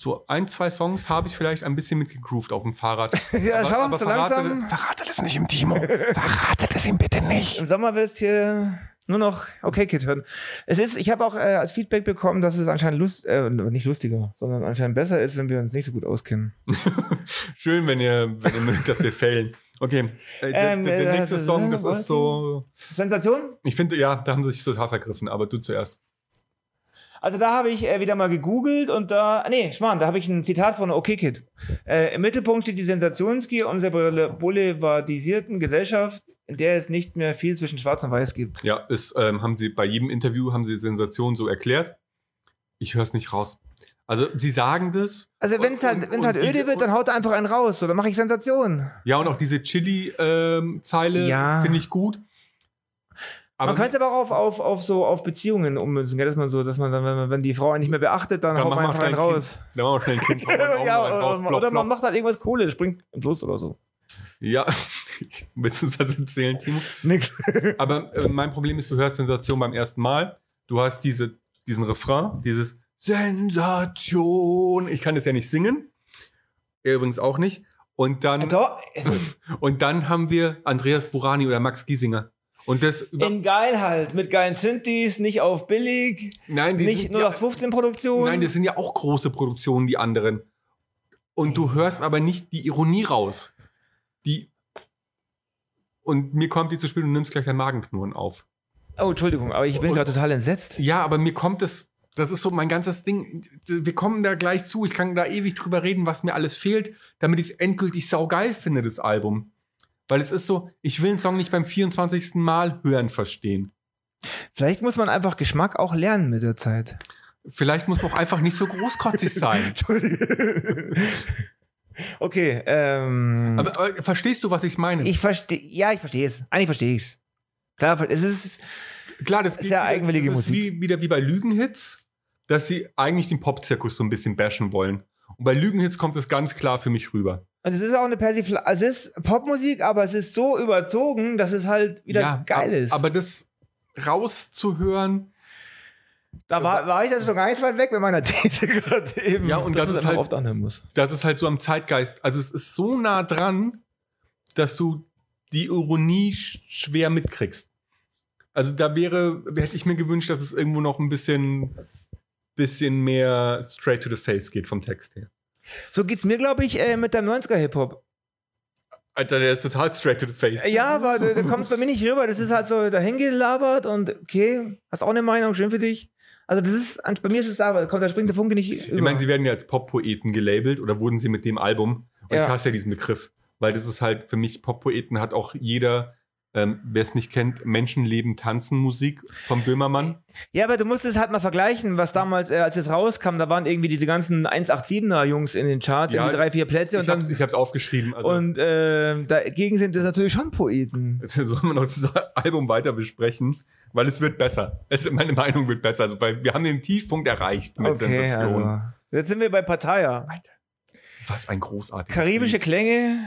so 0.00 0.24
ein, 0.28 0.46
zwei 0.46 0.70
Songs 0.70 1.08
habe 1.08 1.26
ich 1.26 1.36
vielleicht 1.36 1.64
ein 1.64 1.74
bisschen 1.74 1.98
mitgegroovt 1.98 2.52
auf 2.52 2.62
dem 2.62 2.72
Fahrrad. 2.72 3.20
Ja, 3.42 3.64
schau, 3.66 3.90
so 3.90 3.98
verrate, 3.98 4.34
langsam. 4.34 4.68
verrate 4.68 5.04
das 5.06 5.20
nicht 5.22 5.36
im 5.36 5.48
Timo. 5.48 5.74
verrate 5.74 6.68
das 6.72 6.86
ihm 6.86 6.98
bitte 6.98 7.20
nicht. 7.20 7.58
Im 7.58 7.66
Sommer 7.66 7.94
wirst 7.96 8.18
hier 8.18 8.78
nur 9.06 9.18
noch 9.18 9.46
Okay 9.62 9.86
Kid 9.86 10.06
hören. 10.06 10.22
Es 10.66 10.78
ist, 10.78 10.96
ich 10.96 11.10
habe 11.10 11.24
auch 11.24 11.34
äh, 11.34 11.38
als 11.38 11.72
Feedback 11.72 12.04
bekommen, 12.04 12.40
dass 12.40 12.58
es 12.58 12.68
anscheinend 12.68 13.00
lust, 13.00 13.26
äh, 13.26 13.50
nicht 13.50 13.86
lustiger, 13.86 14.32
sondern 14.36 14.62
anscheinend 14.62 14.94
besser 14.94 15.20
ist, 15.20 15.36
wenn 15.36 15.48
wir 15.48 15.58
uns 15.58 15.72
nicht 15.72 15.86
so 15.86 15.92
gut 15.92 16.04
auskennen. 16.04 16.54
Schön, 17.56 17.86
wenn 17.88 18.00
ihr, 18.00 18.36
wenn 18.38 18.54
ihr 18.54 18.60
mögt, 18.60 18.88
dass 18.88 19.02
wir 19.02 19.12
failen. 19.12 19.56
Okay, 19.80 20.10
äh, 20.40 20.52
der, 20.52 20.72
Ähm, 20.72 20.84
der, 20.84 20.98
der 20.98 21.14
äh, 21.14 21.18
nächste 21.18 21.38
Song, 21.40 21.72
das 21.72 21.84
ist 21.84 22.06
so. 22.06 22.68
Sensation? 22.74 23.56
Ich 23.64 23.74
finde, 23.74 23.96
ja, 23.96 24.16
da 24.16 24.32
haben 24.32 24.44
sie 24.44 24.52
sich 24.52 24.62
total 24.62 24.88
vergriffen, 24.88 25.28
aber 25.28 25.46
du 25.46 25.58
zuerst. 25.58 25.98
Also 27.20 27.38
da 27.38 27.52
habe 27.52 27.70
ich 27.70 27.86
äh, 27.88 28.00
wieder 28.00 28.14
mal 28.14 28.28
gegoogelt 28.28 28.90
und 28.90 29.10
da, 29.10 29.40
ah, 29.40 29.48
nee, 29.48 29.72
Schmarrn, 29.72 29.98
da 29.98 30.06
habe 30.06 30.18
ich 30.18 30.28
ein 30.28 30.44
Zitat 30.44 30.76
von 30.76 30.90
Okay 30.90 31.16
Kid. 31.16 31.44
Äh, 31.86 32.14
Im 32.14 32.20
Mittelpunkt 32.22 32.62
steht 32.64 32.78
die 32.78 32.82
Sensationsgier 32.84 33.68
unserer 33.68 33.90
boule- 33.90 34.30
boulevardisierten 34.32 35.58
Gesellschaft, 35.60 36.22
in 36.46 36.56
der 36.56 36.76
es 36.76 36.88
nicht 36.88 37.16
mehr 37.16 37.34
viel 37.34 37.56
zwischen 37.56 37.78
Schwarz 37.78 38.04
und 38.04 38.10
Weiß 38.10 38.34
gibt. 38.34 38.62
Ja, 38.62 38.76
ist, 38.88 39.14
ähm, 39.18 39.42
haben 39.42 39.56
sie 39.56 39.68
bei 39.68 39.84
jedem 39.84 40.10
Interview 40.10 40.52
haben 40.52 40.64
sie 40.64 40.76
Sensation 40.76 41.36
so 41.36 41.48
erklärt. 41.48 41.96
Ich 42.78 42.94
höre 42.94 43.02
es 43.02 43.12
nicht 43.12 43.32
raus. 43.32 43.58
Also 44.06 44.26
sie 44.34 44.50
sagen 44.50 44.92
das. 44.92 45.28
Also 45.38 45.60
wenn 45.60 45.74
es 45.74 45.82
halt, 45.82 46.10
wenn's 46.10 46.24
halt 46.24 46.36
und 46.36 46.42
öde 46.42 46.52
diese- 46.52 46.66
wird, 46.66 46.80
dann 46.80 46.92
haut 46.92 47.08
er 47.08 47.14
einfach 47.14 47.32
einen 47.32 47.44
raus. 47.46 47.78
So, 47.80 47.86
dann 47.86 47.96
mache 47.96 48.08
ich 48.08 48.16
Sensation. 48.16 48.90
Ja, 49.04 49.18
und 49.18 49.28
auch 49.28 49.36
diese 49.36 49.62
Chili-Zeile 49.62 51.26
Ja. 51.28 51.60
finde 51.60 51.78
ich 51.78 51.88
gut. 51.90 52.18
Aber 53.60 53.72
man 53.72 53.76
könnte 53.76 53.96
es 53.96 54.02
aber 54.02 54.12
auch 54.12 54.20
auf, 54.20 54.30
auf, 54.30 54.60
auf 54.60 54.82
so 54.84 55.04
auf 55.04 55.24
Beziehungen 55.24 55.78
ummünzen, 55.78 56.16
gell? 56.16 56.26
dass 56.26 56.36
man 56.36 56.48
so, 56.48 56.62
dass 56.62 56.78
man 56.78 56.92
dann, 56.92 57.04
wenn, 57.04 57.16
man, 57.16 57.30
wenn 57.30 57.42
die 57.42 57.54
Frau 57.54 57.72
einen 57.72 57.80
nicht 57.80 57.90
mehr 57.90 57.98
beachtet, 57.98 58.44
dann, 58.44 58.54
dann 58.54 58.64
haut 58.64 58.70
machen 58.70 58.84
man 58.84 58.84
wir 58.84 58.90
einfach 58.90 59.04
einen 59.04 59.14
ein 59.14 59.20
raus. 59.20 59.54
Kind. 59.54 59.66
Dann 59.74 59.84
machen 59.84 59.94
wir 59.94 60.00
schnell 60.02 60.16
ein 60.16 60.20
Kind. 60.20 60.42
ja, 60.86 61.02
eins 61.02 61.12
raus. 61.12 61.38
oder, 61.38 61.48
Plopp, 61.48 61.54
oder 61.56 61.70
man 61.70 61.72
plopp. 61.72 61.86
macht 61.88 62.02
halt 62.04 62.14
irgendwas 62.14 62.38
Cooles, 62.38 62.72
springt 62.72 63.04
im 63.10 63.20
Fluss 63.20 63.42
oder 63.42 63.58
so. 63.58 63.76
Ja, 64.40 64.64
willst 65.56 65.82
du 65.82 65.86
uns 65.86 65.98
was 65.98 66.16
erzählen, 66.16 66.56
Timo? 66.56 66.80
Nix. 67.02 67.36
Aber 67.78 68.14
äh, 68.14 68.28
mein 68.28 68.52
Problem 68.52 68.78
ist, 68.78 68.88
du 68.92 68.96
hörst 68.96 69.16
Sensation 69.16 69.58
beim 69.58 69.74
ersten 69.74 70.00
Mal. 70.00 70.38
Du 70.68 70.80
hast 70.80 71.00
diese, 71.00 71.36
diesen 71.66 71.82
Refrain, 71.82 72.40
dieses 72.42 72.78
Sensation. 72.98 74.86
Ich 74.86 75.00
kann 75.00 75.16
das 75.16 75.24
ja 75.24 75.32
nicht 75.32 75.50
singen. 75.50 75.90
Er 76.84 76.94
übrigens 76.94 77.18
auch 77.18 77.38
nicht. 77.38 77.64
Und 77.96 78.22
dann, 78.22 78.48
Doch, 78.48 78.80
also 78.94 79.12
und 79.60 79.82
dann 79.82 80.08
haben 80.08 80.30
wir 80.30 80.58
Andreas 80.62 81.10
Burani 81.10 81.48
oder 81.48 81.58
Max 81.58 81.84
Giesinger. 81.84 82.30
Und 82.68 82.82
das 82.82 83.00
in 83.00 83.42
geil 83.42 83.80
halt, 83.80 84.12
mit 84.12 84.28
geilen 84.30 84.52
Synthes, 84.52 85.18
nicht 85.18 85.40
auf 85.40 85.66
billig, 85.66 86.38
nein, 86.48 86.76
die 86.76 86.84
nicht 86.84 87.10
nur 87.10 87.22
ja, 87.22 87.30
nach 87.30 87.34
15 87.34 87.70
Produktion. 87.70 88.26
nein, 88.26 88.42
das 88.42 88.52
sind 88.52 88.62
ja 88.62 88.76
auch 88.76 88.92
große 88.92 89.30
Produktionen, 89.30 89.86
die 89.86 89.96
anderen. 89.96 90.42
Und 91.32 91.56
du 91.56 91.72
hörst 91.72 92.02
aber 92.02 92.20
nicht 92.20 92.52
die 92.52 92.66
Ironie 92.66 93.04
raus. 93.04 93.54
Die 94.26 94.50
und 96.02 96.34
mir 96.34 96.50
kommt 96.50 96.70
die 96.70 96.76
zu 96.76 96.88
spielen 96.88 97.06
und 97.06 97.12
nimmst 97.12 97.32
gleich 97.32 97.46
dein 97.46 97.56
Magenknurren 97.56 98.12
auf. 98.12 98.44
oh, 98.98 99.08
Entschuldigung, 99.08 99.50
aber 99.50 99.66
ich 99.66 99.80
bin 99.80 99.94
gerade 99.94 100.12
total 100.12 100.30
entsetzt. 100.32 100.78
Ja, 100.78 101.02
aber 101.02 101.16
mir 101.16 101.32
kommt 101.32 101.62
es, 101.62 101.88
das 102.16 102.30
ist 102.30 102.42
so 102.42 102.50
mein 102.50 102.68
ganzes 102.68 103.02
Ding. 103.02 103.48
Wir 103.64 103.94
kommen 103.94 104.22
da 104.22 104.34
gleich 104.34 104.66
zu. 104.66 104.84
Ich 104.84 104.92
kann 104.92 105.14
da 105.14 105.24
ewig 105.24 105.54
drüber 105.54 105.82
reden, 105.82 106.04
was 106.04 106.22
mir 106.22 106.34
alles 106.34 106.58
fehlt, 106.58 106.92
damit 107.18 107.40
ich 107.40 107.48
es 107.48 107.52
endgültig 107.52 108.10
saugeil 108.10 108.52
finde, 108.52 108.82
das 108.82 108.98
Album. 108.98 109.52
Weil 110.08 110.20
es 110.20 110.32
ist 110.32 110.46
so, 110.46 110.70
ich 110.82 111.02
will 111.02 111.10
einen 111.10 111.18
Song 111.18 111.36
nicht 111.36 111.50
beim 111.50 111.64
24. 111.64 112.34
Mal 112.34 112.80
hören 112.82 113.08
verstehen. 113.08 113.72
Vielleicht 114.54 114.82
muss 114.82 114.96
man 114.96 115.08
einfach 115.08 115.36
Geschmack 115.36 115.78
auch 115.78 115.94
lernen 115.94 116.30
mit 116.30 116.42
der 116.42 116.56
Zeit. 116.56 116.98
Vielleicht 117.46 117.86
muss 117.88 118.02
man 118.02 118.12
auch 118.12 118.16
einfach 118.16 118.40
nicht 118.40 118.56
so 118.56 118.66
großkotzig 118.66 119.32
sein. 119.34 119.74
Okay, 122.20 122.62
ähm. 122.64 123.56
Aber, 123.58 123.76
aber 123.76 124.02
verstehst 124.04 124.44
du, 124.44 124.52
was 124.52 124.62
ich 124.62 124.78
meine? 124.78 125.02
ich 125.02 125.18
verstehe, 125.18 125.60
ja, 125.60 125.92
ich 125.92 125.98
verstehe 125.98 126.24
es. 126.24 126.44
Eigentlich 126.48 126.66
verstehe 126.66 126.94
ich 126.94 127.02
es. 127.02 127.18
Klar, 127.76 128.08
es 128.08 128.22
ist, 128.22 128.62
Klar, 129.24 129.42
das 129.42 129.56
ist 129.56 129.70
ja 129.70 129.82
eigenwillige 129.82 130.28
das 130.30 130.38
ist 130.38 130.48
Musik. 130.48 130.74
Wie, 130.74 130.80
wieder 130.80 131.00
wie 131.00 131.08
bei 131.08 131.20
Lügenhits, 131.20 131.98
dass 132.46 132.68
sie 132.68 132.88
eigentlich 132.96 133.28
den 133.28 133.40
Popzirkus 133.40 133.96
so 133.96 134.04
ein 134.04 134.10
bisschen 134.10 134.36
bashen 134.36 134.72
wollen. 134.72 135.02
Und 135.36 135.44
bei 135.44 135.52
Lügenhits 135.52 135.98
kommt 135.98 136.16
es 136.16 136.28
ganz 136.28 136.54
klar 136.56 136.78
für 136.78 136.90
mich 136.90 137.12
rüber. 137.14 137.44
und 137.62 137.72
es 137.72 137.80
ist 137.80 137.94
auch 137.94 138.04
eine 138.04 138.16
Persiflage, 138.16 138.66
also 138.66 138.84
es 138.86 139.06
ist 139.06 139.22
Popmusik, 139.22 139.82
aber 139.82 140.02
es 140.04 140.14
ist 140.14 140.34
so 140.34 140.58
überzogen, 140.58 141.36
dass 141.38 141.52
es 141.52 141.66
halt 141.66 142.04
wieder 142.06 142.42
geil 142.46 142.68
ab- 142.70 142.72
ist. 142.72 142.92
Aber 142.92 143.10
das 143.10 143.46
rauszuhören, 144.06 145.32
da 146.46 146.62
war, 146.62 146.86
war 146.86 147.04
ich 147.04 147.12
also 147.12 147.26
schon 147.26 147.34
gar 147.34 147.48
nicht 147.48 147.60
weit 147.62 147.78
weg 147.78 147.92
mit 147.92 148.00
meiner 148.00 148.22
These 148.22 148.66
gerade 148.66 149.20
eben. 149.22 149.48
Ja, 149.48 149.56
und 149.58 149.76
dass 149.76 149.88
das 149.88 149.98
ist 149.98 150.04
halt- 150.06 150.18
oft 150.18 150.34
anhören 150.34 150.58
muss. 150.58 150.82
das 150.94 151.12
ist 151.12 151.24
halt 151.24 151.38
so 151.38 151.46
am 151.46 151.60
Zeitgeist. 151.60 152.24
Also 152.24 152.38
es 152.40 152.50
ist 152.50 152.74
so 152.74 152.96
nah 152.98 153.22
dran, 153.22 153.82
dass 154.54 154.76
du 154.76 155.04
die 155.52 155.66
Ironie 155.66 156.32
sch 156.32 156.60
schwer 156.68 157.10
mitkriegst. 157.10 157.70
Also 158.54 158.72
da 158.72 158.94
wäre, 158.96 159.42
hätte 159.56 159.76
ich 159.76 159.86
mir 159.86 159.94
gewünscht, 159.94 160.30
dass 160.30 160.40
es 160.40 160.52
irgendwo 160.52 160.80
noch 160.80 160.98
ein 160.98 161.08
bisschen, 161.08 161.76
bisschen 162.58 163.00
mehr 163.00 163.62
straight 163.62 164.02
to 164.02 164.10
the 164.10 164.16
face 164.16 164.50
geht 164.50 164.66
vom 164.68 164.82
Text 164.82 165.16
her. 165.16 165.30
So 165.90 166.04
geht's 166.04 166.24
mir, 166.26 166.36
glaube 166.36 166.64
ich, 166.64 166.78
äh, 166.78 166.96
mit 166.96 167.14
dem 167.14 167.24
90er 167.24 167.56
Hip-Hop. 167.56 168.02
Alter, 169.14 169.38
der 169.38 169.52
ist 169.52 169.62
total 169.62 169.92
straight 169.94 170.20
to 170.20 170.26
the 170.26 170.32
face. 170.32 170.60
Ja, 170.66 170.86
aber 170.96 171.18
da, 171.18 171.34
da 171.34 171.42
kommt 171.42 171.64
es 171.64 171.70
bei 171.70 171.76
mir 171.76 171.86
nicht 171.86 172.02
rüber. 172.04 172.26
Das 172.26 172.38
ist 172.38 172.50
halt 172.52 172.66
so 172.66 172.88
dahingelabert 172.88 173.84
und 173.86 174.10
okay, 174.22 174.78
hast 174.92 175.02
auch 175.02 175.08
eine 175.10 175.22
Meinung, 175.22 175.54
schön 175.54 175.70
für 175.70 175.78
dich. 175.78 176.10
Also 176.46 176.62
das 176.62 176.72
ist, 176.72 177.02
bei 177.22 177.28
mir 177.28 177.40
ist 177.40 177.48
es 177.48 177.56
da, 177.56 177.70
aber 177.70 177.86
kommt, 177.88 178.02
da 178.02 178.08
springt 178.08 178.28
der 178.28 178.36
Funke 178.36 178.54
nicht 178.54 178.70
über. 178.88 178.96
Ich 178.96 179.02
meine, 179.02 179.18
sie 179.18 179.28
werden 179.28 179.44
ja 179.44 179.52
als 179.52 179.66
Pop-Poeten 179.66 180.32
gelabelt 180.32 180.80
oder 180.80 181.00
wurden 181.00 181.18
sie 181.18 181.28
mit 181.28 181.44
dem 181.44 181.58
Album. 181.58 182.08
Und 182.28 182.36
Ja. 182.36 182.44
ich 182.44 182.48
hasse 182.48 182.68
ja 182.68 182.72
diesen 182.72 182.90
Begriff, 182.90 183.30
weil 183.58 183.72
das 183.72 183.86
ist 183.86 184.00
halt 184.00 184.24
für 184.24 184.36
mich, 184.36 184.62
Pop-Poeten 184.62 185.18
hat 185.20 185.34
auch 185.34 185.54
jeder, 185.54 186.14
ähm, 186.62 186.80
wer 186.84 187.02
es 187.02 187.14
nicht 187.14 187.32
kennt, 187.32 187.64
Menschenleben, 187.64 188.36
Tanzen, 188.36 188.78
Musik 188.78 189.22
vom 189.46 189.62
Böhmermann. 189.62 190.16
ja, 190.52 190.64
aber 190.64 190.76
du 190.76 190.84
musst 190.84 191.04
es 191.04 191.16
halt 191.18 191.30
mal 191.30 191.40
vergleichen, 191.40 191.96
was 191.96 192.12
damals, 192.12 192.50
äh, 192.50 192.56
als 192.58 192.76
es 192.76 192.90
rauskam, 192.90 193.38
da 193.38 193.48
waren 193.48 193.66
irgendwie 193.66 193.88
diese 193.88 194.06
ganzen 194.06 194.46
187er 194.46 195.24
Jungs 195.24 195.54
in 195.54 195.66
den 195.66 195.80
Charts, 195.80 196.14
Ja, 196.14 196.30
drei, 196.30 196.50
vier 196.50 196.66
Plätze 196.66 196.96
und 196.98 197.02
Ich 197.04 197.08
hab's, 197.08 197.30
ich 197.30 197.40
hab's 197.42 197.54
aufgeschrieben. 197.54 198.14
Also 198.14 198.28
und 198.30 198.58
äh, 198.58 199.24
dagegen 199.24 199.78
sind 199.78 199.94
es 199.96 200.04
natürlich 200.04 200.32
schon 200.32 200.50
Poeten. 200.50 201.20
sollen 201.24 201.62
wir 201.62 201.74
noch 201.74 201.82
das 201.82 202.08
Album 202.34 202.68
weiter 202.68 202.92
besprechen, 202.92 203.56
weil 203.92 204.06
es 204.08 204.20
wird 204.20 204.38
besser. 204.38 204.80
Es, 204.88 205.10
meine 205.10 205.32
Meinung 205.32 205.68
wird 205.68 205.82
besser. 205.82 206.04
Also 206.04 206.20
weil 206.20 206.42
wir 206.44 206.54
haben 206.54 206.64
den 206.64 206.82
Tiefpunkt 206.82 207.26
erreicht 207.28 207.78
mit 207.78 207.92
Okay, 207.92 208.06
Sensation. 208.28 208.62
also. 208.64 208.82
Jetzt 209.10 209.28
sind 209.28 209.40
wir 209.40 209.50
bei 209.50 209.62
Pattaya. 209.62 210.26
Was 211.26 211.48
ein 211.48 211.60
großartiges 211.60 212.14
Karibische 212.14 212.56
Lied. 212.56 212.62
Klänge 212.62 213.18